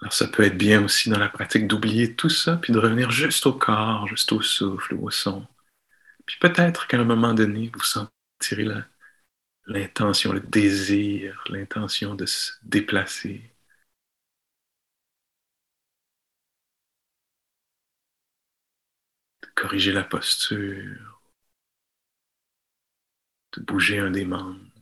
[0.04, 3.10] Alors ça peut être bien aussi dans la pratique d'oublier tout ça, puis de revenir
[3.10, 5.48] juste au corps, juste au souffle ou au son.
[6.26, 8.68] Puis peut-être qu'à un moment donné, vous sentirez
[9.66, 13.50] l'intention, le désir, l'intention de se déplacer.
[19.42, 21.22] de corriger la posture,
[23.56, 24.73] de bouger un des membres.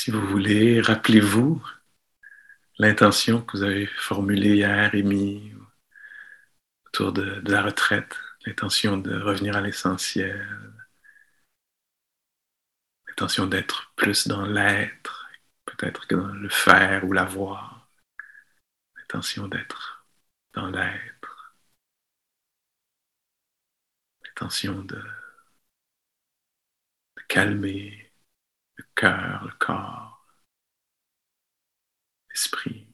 [0.00, 1.62] Si vous voulez, rappelez-vous
[2.78, 5.54] l'intention que vous avez formulée hier, émise
[6.86, 10.48] autour de, la retraite, l'intention de revenir à l'essentiel,
[13.08, 15.28] l'intention d'être plus dans l'être,
[15.66, 17.90] peut-être que dans le faire ou l'avoir,
[18.96, 20.06] l'intention d'être
[20.54, 21.54] dans l'être,
[24.24, 25.02] l'intention de,
[27.28, 28.09] calmer
[29.00, 30.26] cœur, le corps,
[32.28, 32.89] l'esprit.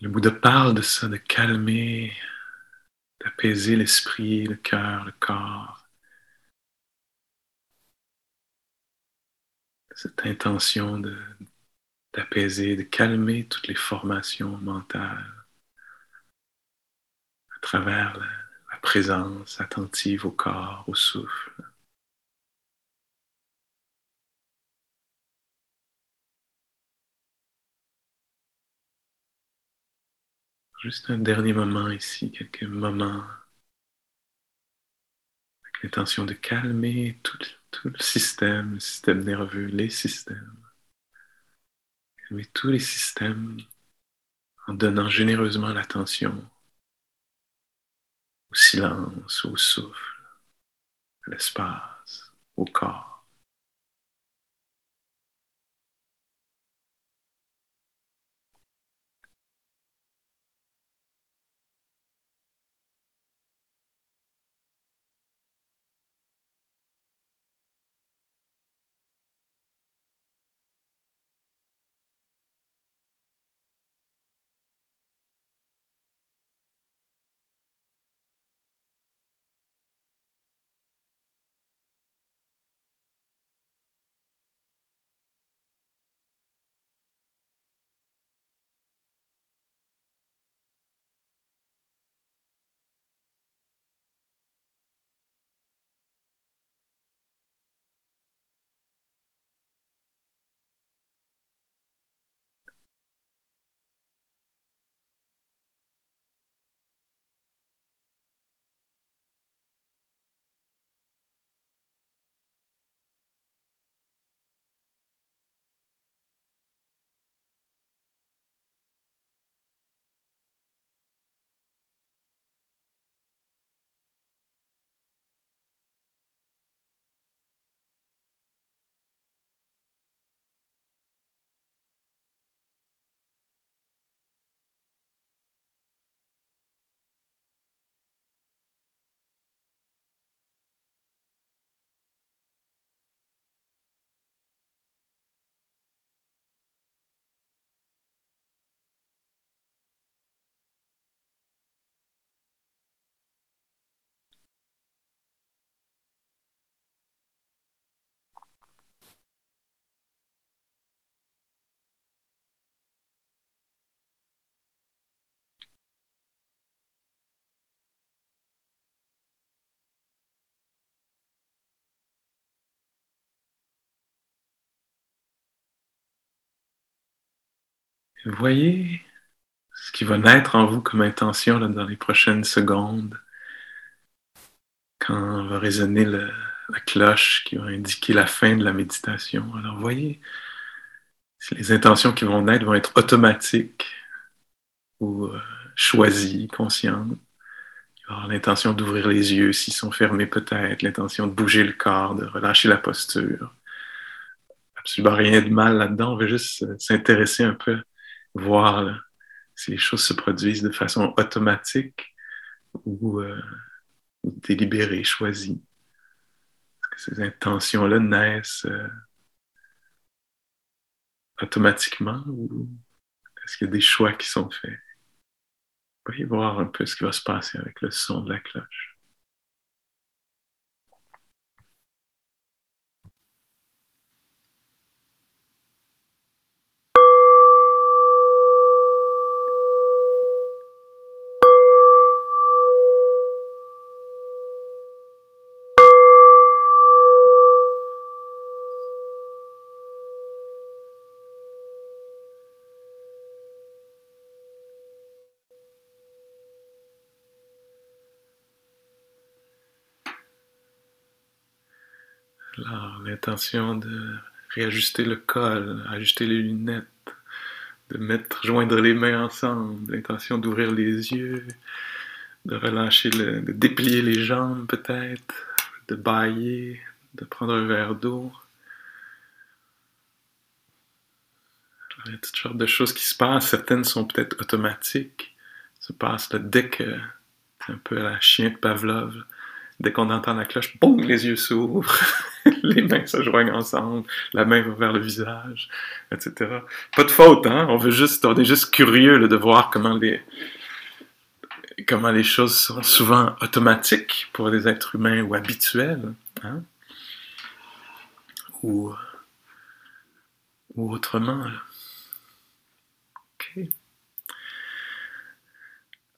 [0.00, 2.12] Le Bouddha parle de ça, de calmer,
[3.20, 5.86] d'apaiser l'esprit, le cœur, le corps.
[9.94, 11.02] Cette intention
[12.14, 15.44] d'apaiser, de, calmer toutes les formations mentales
[17.56, 21.52] à travers la présence attentive au corps, au souffle.
[30.82, 33.22] Juste un dernier moment ici, quelques moments
[35.62, 37.38] avec l'intention de calmer tout,
[37.84, 40.56] le système, le système nerveux, les systèmes.
[42.28, 43.58] Calmer tous les systèmes
[44.68, 46.48] en donnant généreusement l'attention
[48.50, 50.18] au silence, au souffle,
[51.26, 53.07] à l'espace, au corps.
[178.24, 179.02] Voyez
[179.74, 183.18] ce qui va naître en vous comme intention dans les prochaines secondes,
[184.98, 189.54] quand va résonner la cloche qui va indiquer la fin de la méditation.
[189.56, 190.20] Alors voyez
[191.38, 193.86] si les intentions qui vont naître vont être automatiques
[195.00, 195.40] ou euh,
[195.76, 197.16] choisies, conscientes.
[198.28, 202.68] L'intention d'ouvrir les yeux s'ils sont fermés peut-être, l'intention de bouger le corps, de relâcher
[202.68, 203.54] la posture.
[204.76, 207.82] Absolument rien de mal là-dedans, on veut juste euh, s'intéresser un peu
[208.34, 209.00] voir
[209.54, 212.14] si les choses se produisent de façon automatique
[212.84, 213.42] ou, euh,
[214.22, 215.62] délibérée, choisie.
[216.82, 218.88] Est-ce que ces intentions-là naissent euh,
[221.40, 222.68] automatiquement ou
[223.44, 224.78] est-ce qu'il y a des choix qui sont faits?
[226.06, 228.97] Voyez voir un peu ce qui va se passer avec le son de la cloche.
[263.08, 264.14] L'intention de
[264.50, 266.86] réajuster le col, ajuster les lunettes,
[267.90, 271.46] de mettre, joindre les mains ensemble, l'intention d'ouvrir les yeux,
[272.44, 275.34] de relâcher, le, de déplier les jambes peut-être,
[275.88, 276.80] de bailler,
[277.14, 278.32] de prendre un verre d'eau.
[282.06, 283.48] Il y a toutes sortes de choses qui se passent.
[283.48, 285.34] Certaines sont peut-être automatiques.
[285.80, 286.98] Se passent dès que
[287.66, 289.24] c'est un peu la chien de Pavlov.
[289.80, 291.92] Dès qu'on entend la cloche, boum, les yeux s'ouvrent.
[292.74, 295.68] les mains se joignent ensemble, la main va vers le visage,
[296.12, 296.60] etc.
[296.96, 297.66] Pas de faute, hein?
[297.70, 300.20] On veut juste, on est juste curieux de voir comment les,
[301.86, 306.12] comment les choses sont souvent automatiques pour des êtres humains ou habituelles,
[306.42, 306.62] hein?
[308.62, 308.92] ou,
[310.74, 311.44] ou autrement.
[311.44, 311.52] OK.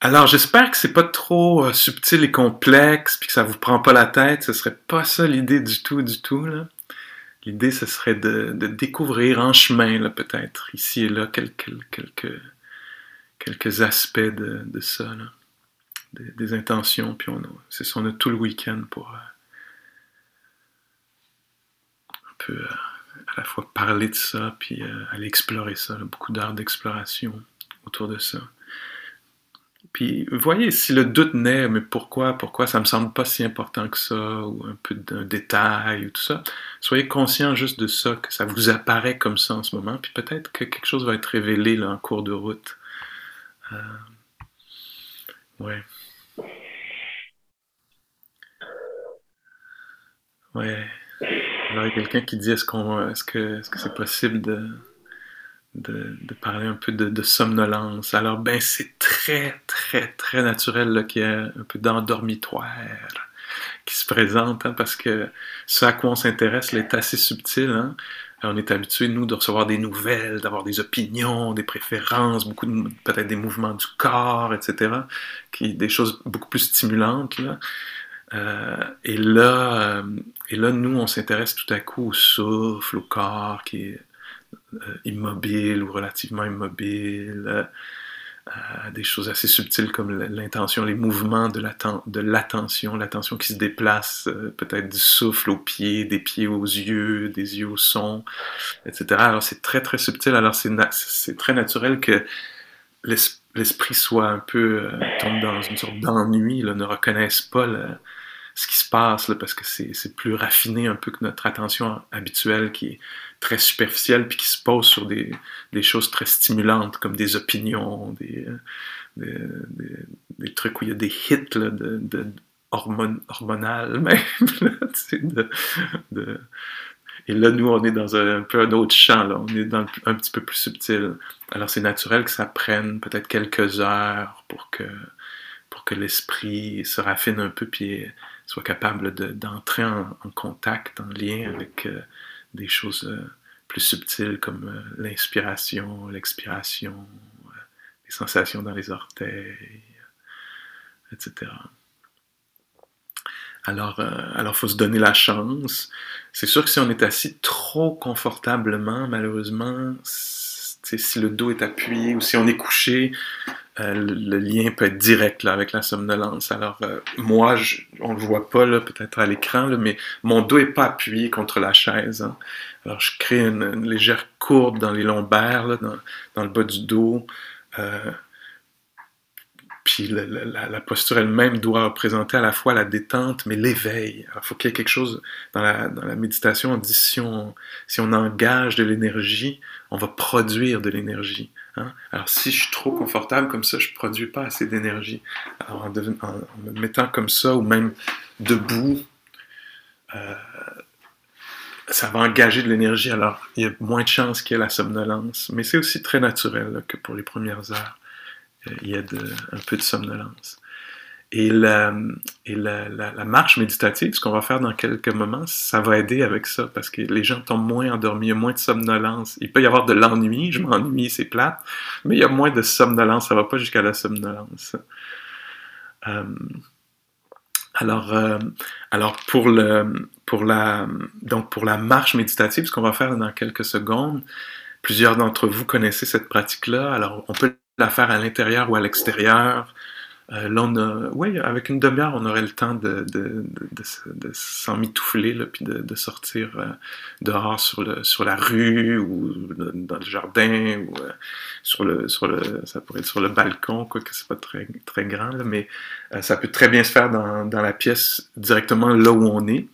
[0.02, 3.80] Alors, j'espère que c'est pas trop euh, subtil et complexe, puis que ça vous prend
[3.80, 4.42] pas la tête.
[4.42, 6.48] Ce serait pas ça l'idée du tout, du tout.
[7.44, 11.70] L'idée, ce serait de, découvrir en chemin, peut-être, ici et là, quelques,
[13.38, 15.14] quelques, aspects de, ça,
[16.14, 17.14] Des, intentions.
[17.14, 19.18] Puis on a, c'est ça, on a tout le week-end pour euh,
[22.08, 22.68] un peu euh,
[23.28, 24.82] à la fois parler de ça, puis
[25.12, 25.96] aller explorer ça.
[25.96, 27.42] beaucoup d'heures d'exploration
[27.84, 28.40] autour de ça.
[29.92, 33.88] Puis, voyez, si le doute naît, mais pourquoi, pourquoi ça me semble pas si important
[33.88, 36.44] que ça, ou un peu d'un détail, ou tout ça,
[36.80, 40.12] soyez conscient juste de ça, que ça vous apparaît comme ça en ce moment, puis
[40.14, 42.78] peut-être que quelque chose va être révélé là, en cours de route.
[43.72, 43.76] Euh...
[45.58, 45.82] Ouais.
[50.54, 50.86] Ouais.
[51.70, 54.40] Alors, il y a quelqu'un qui dit est-ce qu'on est-ce que est-ce que c'est possible
[54.40, 54.68] de
[55.74, 58.14] de, parler un peu de, somnolence.
[58.14, 62.66] Alors, ben, c'est très, très, très naturel qu'il y ait un peu d'endormitoire
[63.84, 65.28] qui se présente, hein, parce que
[65.66, 67.70] ce à quoi on s'intéresse est assez subtil.
[67.70, 67.96] Hein.
[68.42, 72.66] On est habitué, nous, de recevoir des nouvelles, d'avoir des opinions, des préférences, beaucoup
[73.04, 74.92] peut-être des mouvements du corps, etc.,
[75.52, 77.38] qui, des choses beaucoup plus stimulantes.
[77.38, 77.58] Là.
[78.32, 80.02] Euh, et, là, euh,
[80.48, 84.00] et là, nous, on s'intéresse tout à coup au souffle, au corps, qui est
[85.04, 87.64] immobile ou relativement immobile, euh,
[88.48, 91.60] euh, des choses assez subtiles comme l'intention, les mouvements de
[92.20, 97.58] l'attention, l'attention qui se déplace peut-être du souffle aux pieds, des pieds aux yeux, des
[97.58, 98.24] yeux au son,
[98.86, 99.06] etc.
[99.18, 102.24] Alors c'est très très subtil, alors c'est très naturel que
[103.04, 104.90] l'esprit soit un peu,
[105.20, 107.66] tombe dans une sorte d'ennui, ne reconnaisse pas
[108.54, 112.72] ce qui se passe, parce que c'est plus raffiné un peu que notre attention habituelle
[112.72, 113.00] qui est
[113.40, 115.32] très superficielle, puis qui se pose sur des,
[115.82, 118.46] choses très stimulantes, comme des opinions, des,
[119.16, 122.26] des, trucs où il y a des hits là, de, de
[122.70, 124.18] hormonales même.
[127.26, 129.38] et là, nous, on est dans un, peu un autre champ, là.
[129.38, 131.14] on est dans un petit peu plus subtil.
[131.50, 134.84] Alors c'est naturel que ça prenne peut-être quelques heures pour que,
[135.68, 138.06] pour que l'esprit se raffine un peu, puis
[138.46, 142.00] soit capable d'entrer en, contact, en lien avec euh,
[142.54, 143.30] des choses euh,
[143.68, 147.06] plus subtiles comme euh, l'inspiration, l'expiration,
[148.04, 149.82] les sensations dans les orteils,
[151.12, 151.50] etc.
[153.64, 155.90] Alors, alors, faut se donner la chance.
[156.32, 162.14] C'est sûr que si on est assis trop confortablement, malheureusement, si le dos est appuyé
[162.14, 163.12] ou si on est couché,
[163.80, 166.52] euh, le, lien peut être direct là, avec la somnolence.
[166.52, 170.66] Alors, euh, moi, je, on le voit pas peut-être à l'écran, mais mon dos est
[170.66, 172.22] pas appuyé contre la chaise.
[172.22, 172.36] Hein.
[172.84, 177.26] Alors, je crée une, légère courbe dans les lombaires, dans, le bas du dos.
[177.78, 178.10] Euh,
[179.84, 184.26] puis la, posture elle-même doit représenter à la fois la détente, mais l'éveil.
[184.34, 185.22] Il faut qu'il y ait quelque chose
[185.54, 186.72] dans la, dans la méditation.
[186.72, 187.54] On dit si on,
[187.86, 189.60] si on engage de l'énergie,
[189.90, 191.50] on va produire de l'énergie.
[191.76, 191.92] Hein.
[192.12, 195.22] Alors, si je suis trop confortable comme ça, je ne produis pas assez d'énergie.
[195.60, 197.92] Alors, en, me mettant comme ça, ou même
[198.40, 199.00] debout,
[200.14, 200.34] euh,
[201.88, 203.10] ça va engager de l'énergie.
[203.10, 205.50] Alors, il y a moins de chances qu'il y ait la somnolence.
[205.52, 208.00] Mais c'est aussi très naturel que pour les premières heures
[208.82, 210.59] il y a un peu de somnolence.
[211.32, 211.92] Et, la,
[213.24, 216.90] marche méditative, ce qu'on va faire dans quelques moments, ça va aider avec ça, parce
[216.90, 219.38] que les gens tombent moins endormis, il y a moins de somnolence.
[219.40, 221.60] Il peut y avoir de l'ennui, je m'ennuie, c'est plate,
[222.04, 224.74] mais il y a moins de somnolence, ça va pas jusqu'à la somnolence.
[226.08, 226.24] Euh,
[227.74, 228.38] alors, euh,
[228.90, 230.88] alors pour, le, pour, la,
[231.22, 234.22] donc pour la marche méditative, ce qu'on va faire dans quelques secondes,
[234.82, 238.80] plusieurs d'entre vous connaissez cette pratique-là, alors on peut la faire à l'intérieur ou à
[238.80, 239.74] l'extérieur.
[240.32, 244.76] Euh, là, oui, avec une demi-heure, on aurait le temps de, de, de, de s'en
[244.76, 246.66] mitoufler, là, puis de, sortir euh,
[247.20, 249.34] dehors sur, le, sur la rue ou
[249.74, 251.10] dans le jardin ou euh,
[251.64, 254.68] sur le, sur le, ça pourrait être sur le balcon, quoi que c'est pas très,
[254.86, 255.68] très grand, là, mais
[256.20, 259.68] ça peut très bien se faire dans, dans la pièce directement là où on est.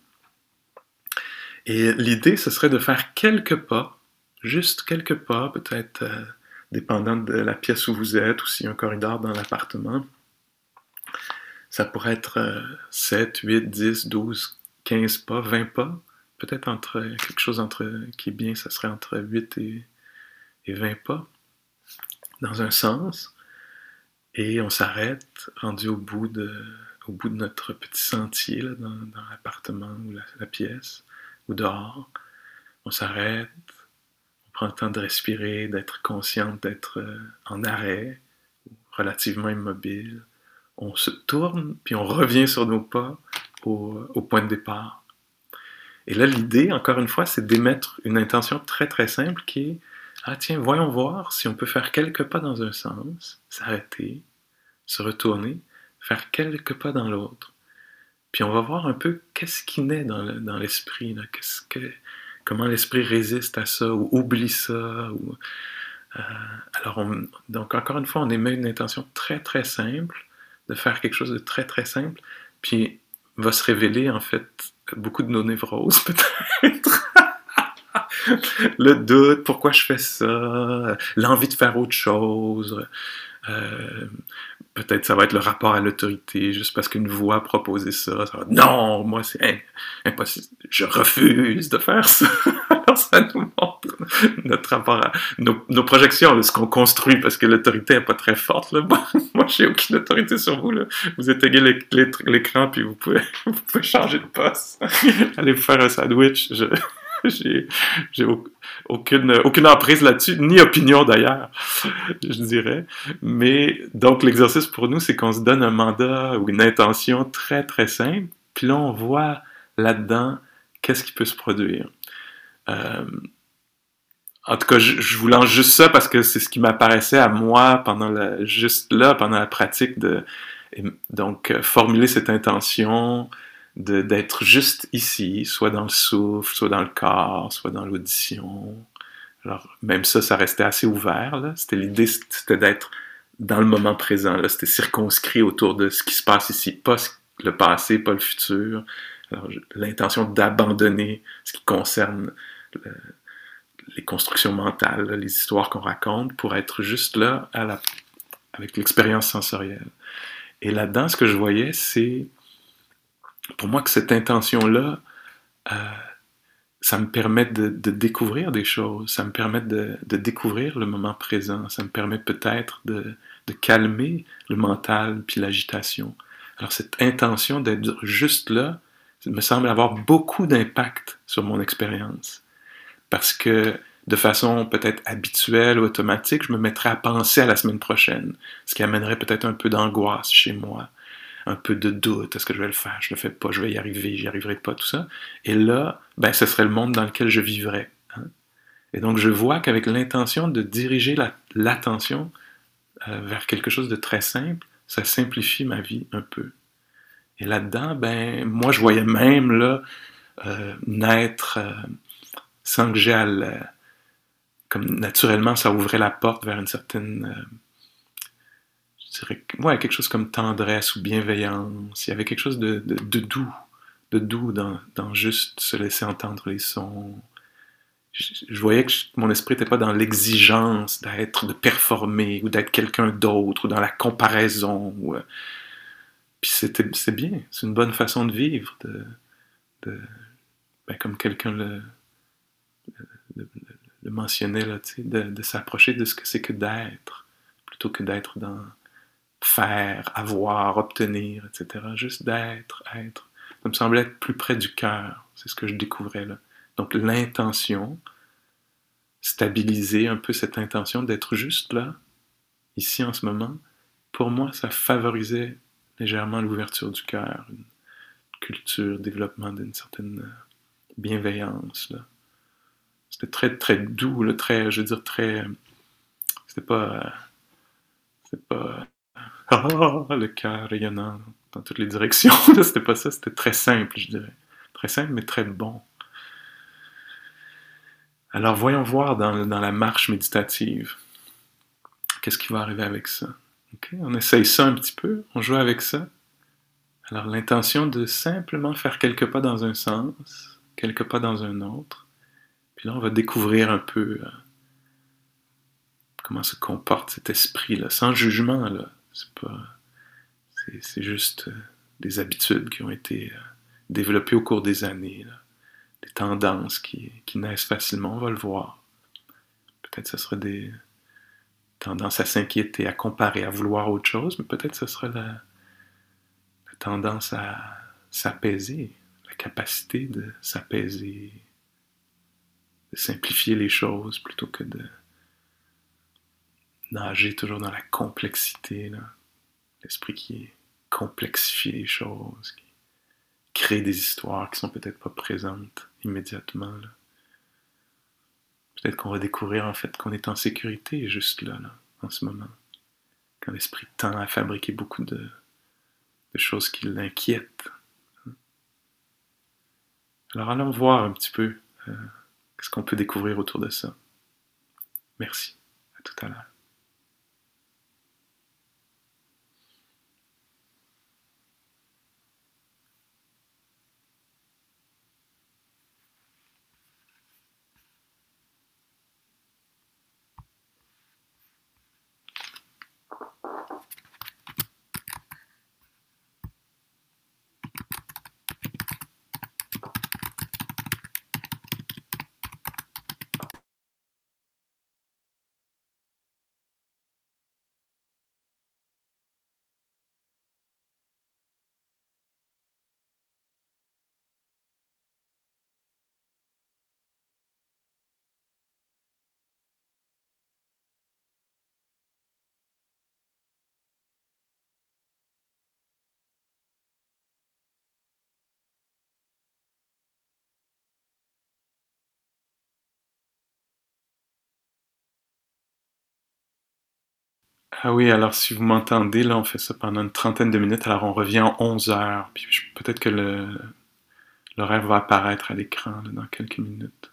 [1.67, 3.99] Et l'idée, ce serait de faire quelques pas,
[4.43, 6.05] juste quelques pas, peut-être
[6.73, 10.07] dépendant de la pièce où vous êtes ou s'il y a un corridor dans l'appartement.
[11.71, 16.01] Ça pourrait être 7, 8, 10, 12, 15 pas, 20 pas,
[16.39, 17.67] peut-être entre quelque chose
[18.17, 19.85] qui est bien, ça serait entre 8 et,
[20.67, 21.29] et 20 pas,
[22.41, 23.35] dans un sens,
[24.37, 26.53] et on s'arrête, rendu au bout de,
[27.31, 28.99] notre petit sentier dans,
[29.31, 31.05] l'appartement ou la, pièce,
[31.49, 32.11] ou dehors.
[32.85, 33.49] On s'arrête,
[34.47, 38.21] on prend le temps de respirer, d'être conscient, d'être euh, en arrêt,
[38.93, 40.23] relativement immobile.
[40.79, 43.19] On se tourne, puis on revient sur nos pas
[43.65, 45.03] au, point de départ.
[46.07, 49.81] Et là, l'idée, encore une fois, c'est d'émettre une intention très très simple qui est
[50.25, 54.23] Ah tiens, voyons voir si on peut faire quelques pas dans un sens, s'arrêter,
[54.87, 55.59] se retourner,
[56.01, 57.55] faire quelques pas dans l'autre.
[58.31, 61.93] Puis on va voir un peu qu'est-ce qui naît dans l'esprit, qu'est-ce que,
[62.45, 65.11] comment l'esprit résiste à ça ou oublie ça.
[65.11, 65.37] Ou,
[66.17, 66.21] euh,
[66.75, 67.05] alors,
[67.49, 70.27] donc encore une fois, on émet une intention très très simple
[70.69, 72.21] de faire quelque chose de très très simple,
[72.63, 73.01] puis
[73.37, 74.49] va se révéler en fait
[74.97, 77.13] beaucoup de nos névroses peut-être.
[78.79, 82.87] le doute, pourquoi je fais ça, l'envie de faire autre chose,
[83.49, 84.07] euh,
[84.77, 88.25] peut-être ça va être le rapport à l'autorité, juste parce qu'une voix a proposé ça.
[88.49, 89.65] non, moi c'est
[90.05, 92.27] impossible, je refuse de faire ça.
[92.71, 93.89] Alors ça nous montre
[94.45, 98.73] notre rapport à nos, projections, ce qu'on construit, parce que l'autorité n'est pas très forte.
[98.73, 98.87] Là.
[99.35, 100.73] moi, j'ai aucune autorité sur vous.
[101.17, 101.61] Vous éteignez
[102.27, 104.83] l'écran, puis vous pouvez, vous pouvez changer de poste.
[105.39, 106.53] Vous faire un sandwich.
[108.13, 108.27] j'ai
[108.89, 111.51] aucune, aucune emprise là-dessus, ni opinion d'ailleurs,
[112.23, 112.87] je dirais.
[113.23, 117.65] Mais donc, l'exercice pour nous, c'est qu'on se donne un mandat ou une intention très,
[117.65, 119.43] très simple, puis là, on voit
[119.77, 120.39] là-dedans
[120.83, 121.89] qu'est-ce qui peut se produire.
[122.69, 123.05] Euh,
[124.47, 127.29] en tout cas, je, vous lance juste ça parce que c'est ce qui m'apparaissait à
[127.29, 130.25] moi pendant la, juste là, pendant la pratique de
[131.11, 133.29] donc euh, formuler cette intention,
[133.77, 138.75] d'être juste ici, soit dans le souffle, soit dans le corps, soit dans l'audition.
[139.45, 141.53] Alors, même ça, ça restait assez ouvert.
[141.57, 142.91] C'était l'idée, c'était d'être
[143.39, 144.41] dans le moment présent.
[144.49, 146.97] C'était circonscrit autour de ce qui se passe ici, pas
[147.45, 148.85] le passé, pas le futur.
[149.31, 152.33] Alors, l'intention d'abandonner ce qui concerne
[153.95, 157.81] les constructions mentales, les histoires qu'on raconte, pour être juste là à la,
[158.55, 159.87] avec l'expérience sensorielle.
[160.63, 162.27] Et là-dedans, ce que je voyais, c'est
[163.57, 165.01] pour moi que cette intention-là,
[165.73, 165.75] euh,
[166.81, 171.69] ça me permet de, découvrir des choses, ça me permet de, découvrir le moment présent,
[171.69, 173.17] ça me permet peut-être de,
[173.61, 176.15] calmer le mental puis l'agitation.
[176.59, 178.81] Alors cette intention d'être juste là,
[179.27, 182.45] me semble avoir beaucoup d'impact sur mon expérience.
[183.11, 187.57] Parce que de façon peut-être habituelle ou automatique, je me mettrais à penser à la
[187.57, 188.37] semaine prochaine,
[188.67, 190.91] ce qui amènerait peut-être un peu d'angoisse chez moi
[191.47, 193.63] un peu de doute, est-ce que je vais le faire, je le fais pas, je
[193.63, 195.07] vais y arriver, j'y arriverai pas, tout ça.
[195.45, 197.91] Et là, ben, ce serait le monde dans lequel je vivrais.
[198.17, 198.25] Hein.
[198.93, 201.17] Et donc, je vois qu'avec l'intention de diriger
[201.55, 202.33] l'attention
[203.09, 206.51] euh, vers quelque chose de très simple, ça simplifie ma vie un peu.
[207.39, 209.83] Et là-dedans, ben, moi, je voyais même là
[210.45, 211.73] euh, naître euh,
[212.65, 213.61] sans que j'aille
[214.69, 217.47] comme naturellement, ça ouvrait la porte vers une certaine
[219.59, 222.07] ouais, quelque chose comme tendresse ou bienveillance.
[222.07, 223.55] Il y avait quelque chose de, doux,
[224.11, 227.21] de doux dans, juste se laisser entendre les sons.
[228.13, 233.09] Je, voyais que mon esprit n'était pas dans l'exigence d'être, de performer ou d'être quelqu'un
[233.09, 234.95] d'autre ou dans la comparaison.
[235.15, 235.23] Euh,
[236.41, 240.01] puis c'est bien, c'est une bonne façon de vivre, de,
[240.87, 241.83] ben, comme quelqu'un le,
[243.37, 247.27] le, mentionnait, là, de, de s'approcher de ce que c'est que d'être,
[247.67, 248.61] plutôt que d'être dans
[249.43, 251.85] faire, avoir, obtenir, etc.
[251.95, 253.31] Juste d'être, être.
[253.63, 255.27] Ça me semblait être plus près du cœur.
[255.35, 256.39] C'est ce que je découvrais là.
[256.77, 257.99] Donc l'intention,
[259.21, 261.95] stabiliser un peu cette intention d'être juste là,
[262.77, 263.57] ici en ce moment,
[264.13, 265.59] pour moi, ça favorisait
[265.99, 267.65] légèrement l'ouverture du cœur, une
[268.41, 270.55] culture, développement d'une certaine euh,
[270.99, 271.91] bienveillance.
[271.91, 272.07] Là.
[273.11, 275.45] C'était très, très doux, très, je veux dire, très.
[276.47, 277.05] C'était pas.
[277.05, 277.11] Euh,
[278.25, 278.87] c'était pas
[279.49, 279.67] ah,
[280.11, 281.21] le cœur rayonnant
[281.53, 282.35] dans toutes les directions.
[282.63, 284.33] c'était pas ça, c'était très simple, je dirais.
[284.75, 285.81] Très simple, mais très bon.
[288.33, 290.95] Alors voyons voir dans, la marche méditative.
[292.21, 293.29] Qu'est-ce qui va arriver avec ça?
[294.01, 296.09] On essaye ça un petit peu, on joue avec ça.
[297.11, 302.07] Alors l'intention de simplement faire quelques pas dans un sens, quelques pas dans un autre.
[302.75, 304.29] Puis là, on va découvrir un peu euh,
[306.23, 309.79] comment se comporte cet esprit-là, sans jugement, là, c'est pas.
[310.81, 311.55] C'est juste euh,
[312.01, 313.39] des habitudes qui ont été euh,
[313.89, 315.25] développées au cours des années.
[316.03, 318.83] des tendances qui, qui naissent facilement, on va le voir.
[319.83, 320.73] Peut-être ce serait des
[321.79, 326.75] tendances à s'inquiéter, à comparer, à vouloir autre chose, mais peut-être ce serait la, la
[326.79, 327.79] tendance à
[328.11, 328.93] s'apaiser,
[329.29, 331.33] la capacité de s'apaiser,
[332.93, 334.85] de simplifier les choses plutôt que de
[336.91, 338.93] nager toujours dans la complexité,
[339.83, 340.51] l'esprit qui
[340.91, 342.65] complexifie les choses, qui
[343.55, 346.75] crée des histoires qui sont peut-être pas présentes immédiatement.
[348.77, 352.25] Peut-être qu'on va découvrir en fait qu'on est en sécurité juste là, là en ce
[352.25, 352.49] moment.
[353.41, 355.29] Quand l'esprit tend à fabriquer beaucoup de,
[356.35, 357.71] choses qui l'inquiètent.
[360.35, 361.57] Alors allons voir un petit peu
[361.89, 361.97] euh,
[362.61, 363.97] ce qu'on peut découvrir autour de ça.
[365.19, 365.57] Merci.
[365.99, 366.56] À tout à l'heure.
[427.71, 430.87] Ah oui, alors si vous m'entendez, là, on fait ça pendant une trentaine de minutes,
[430.87, 433.09] alors on revient en 11 heures, puis peut-être que
[434.57, 437.13] l'horaire va apparaître à l'écran dans quelques minutes.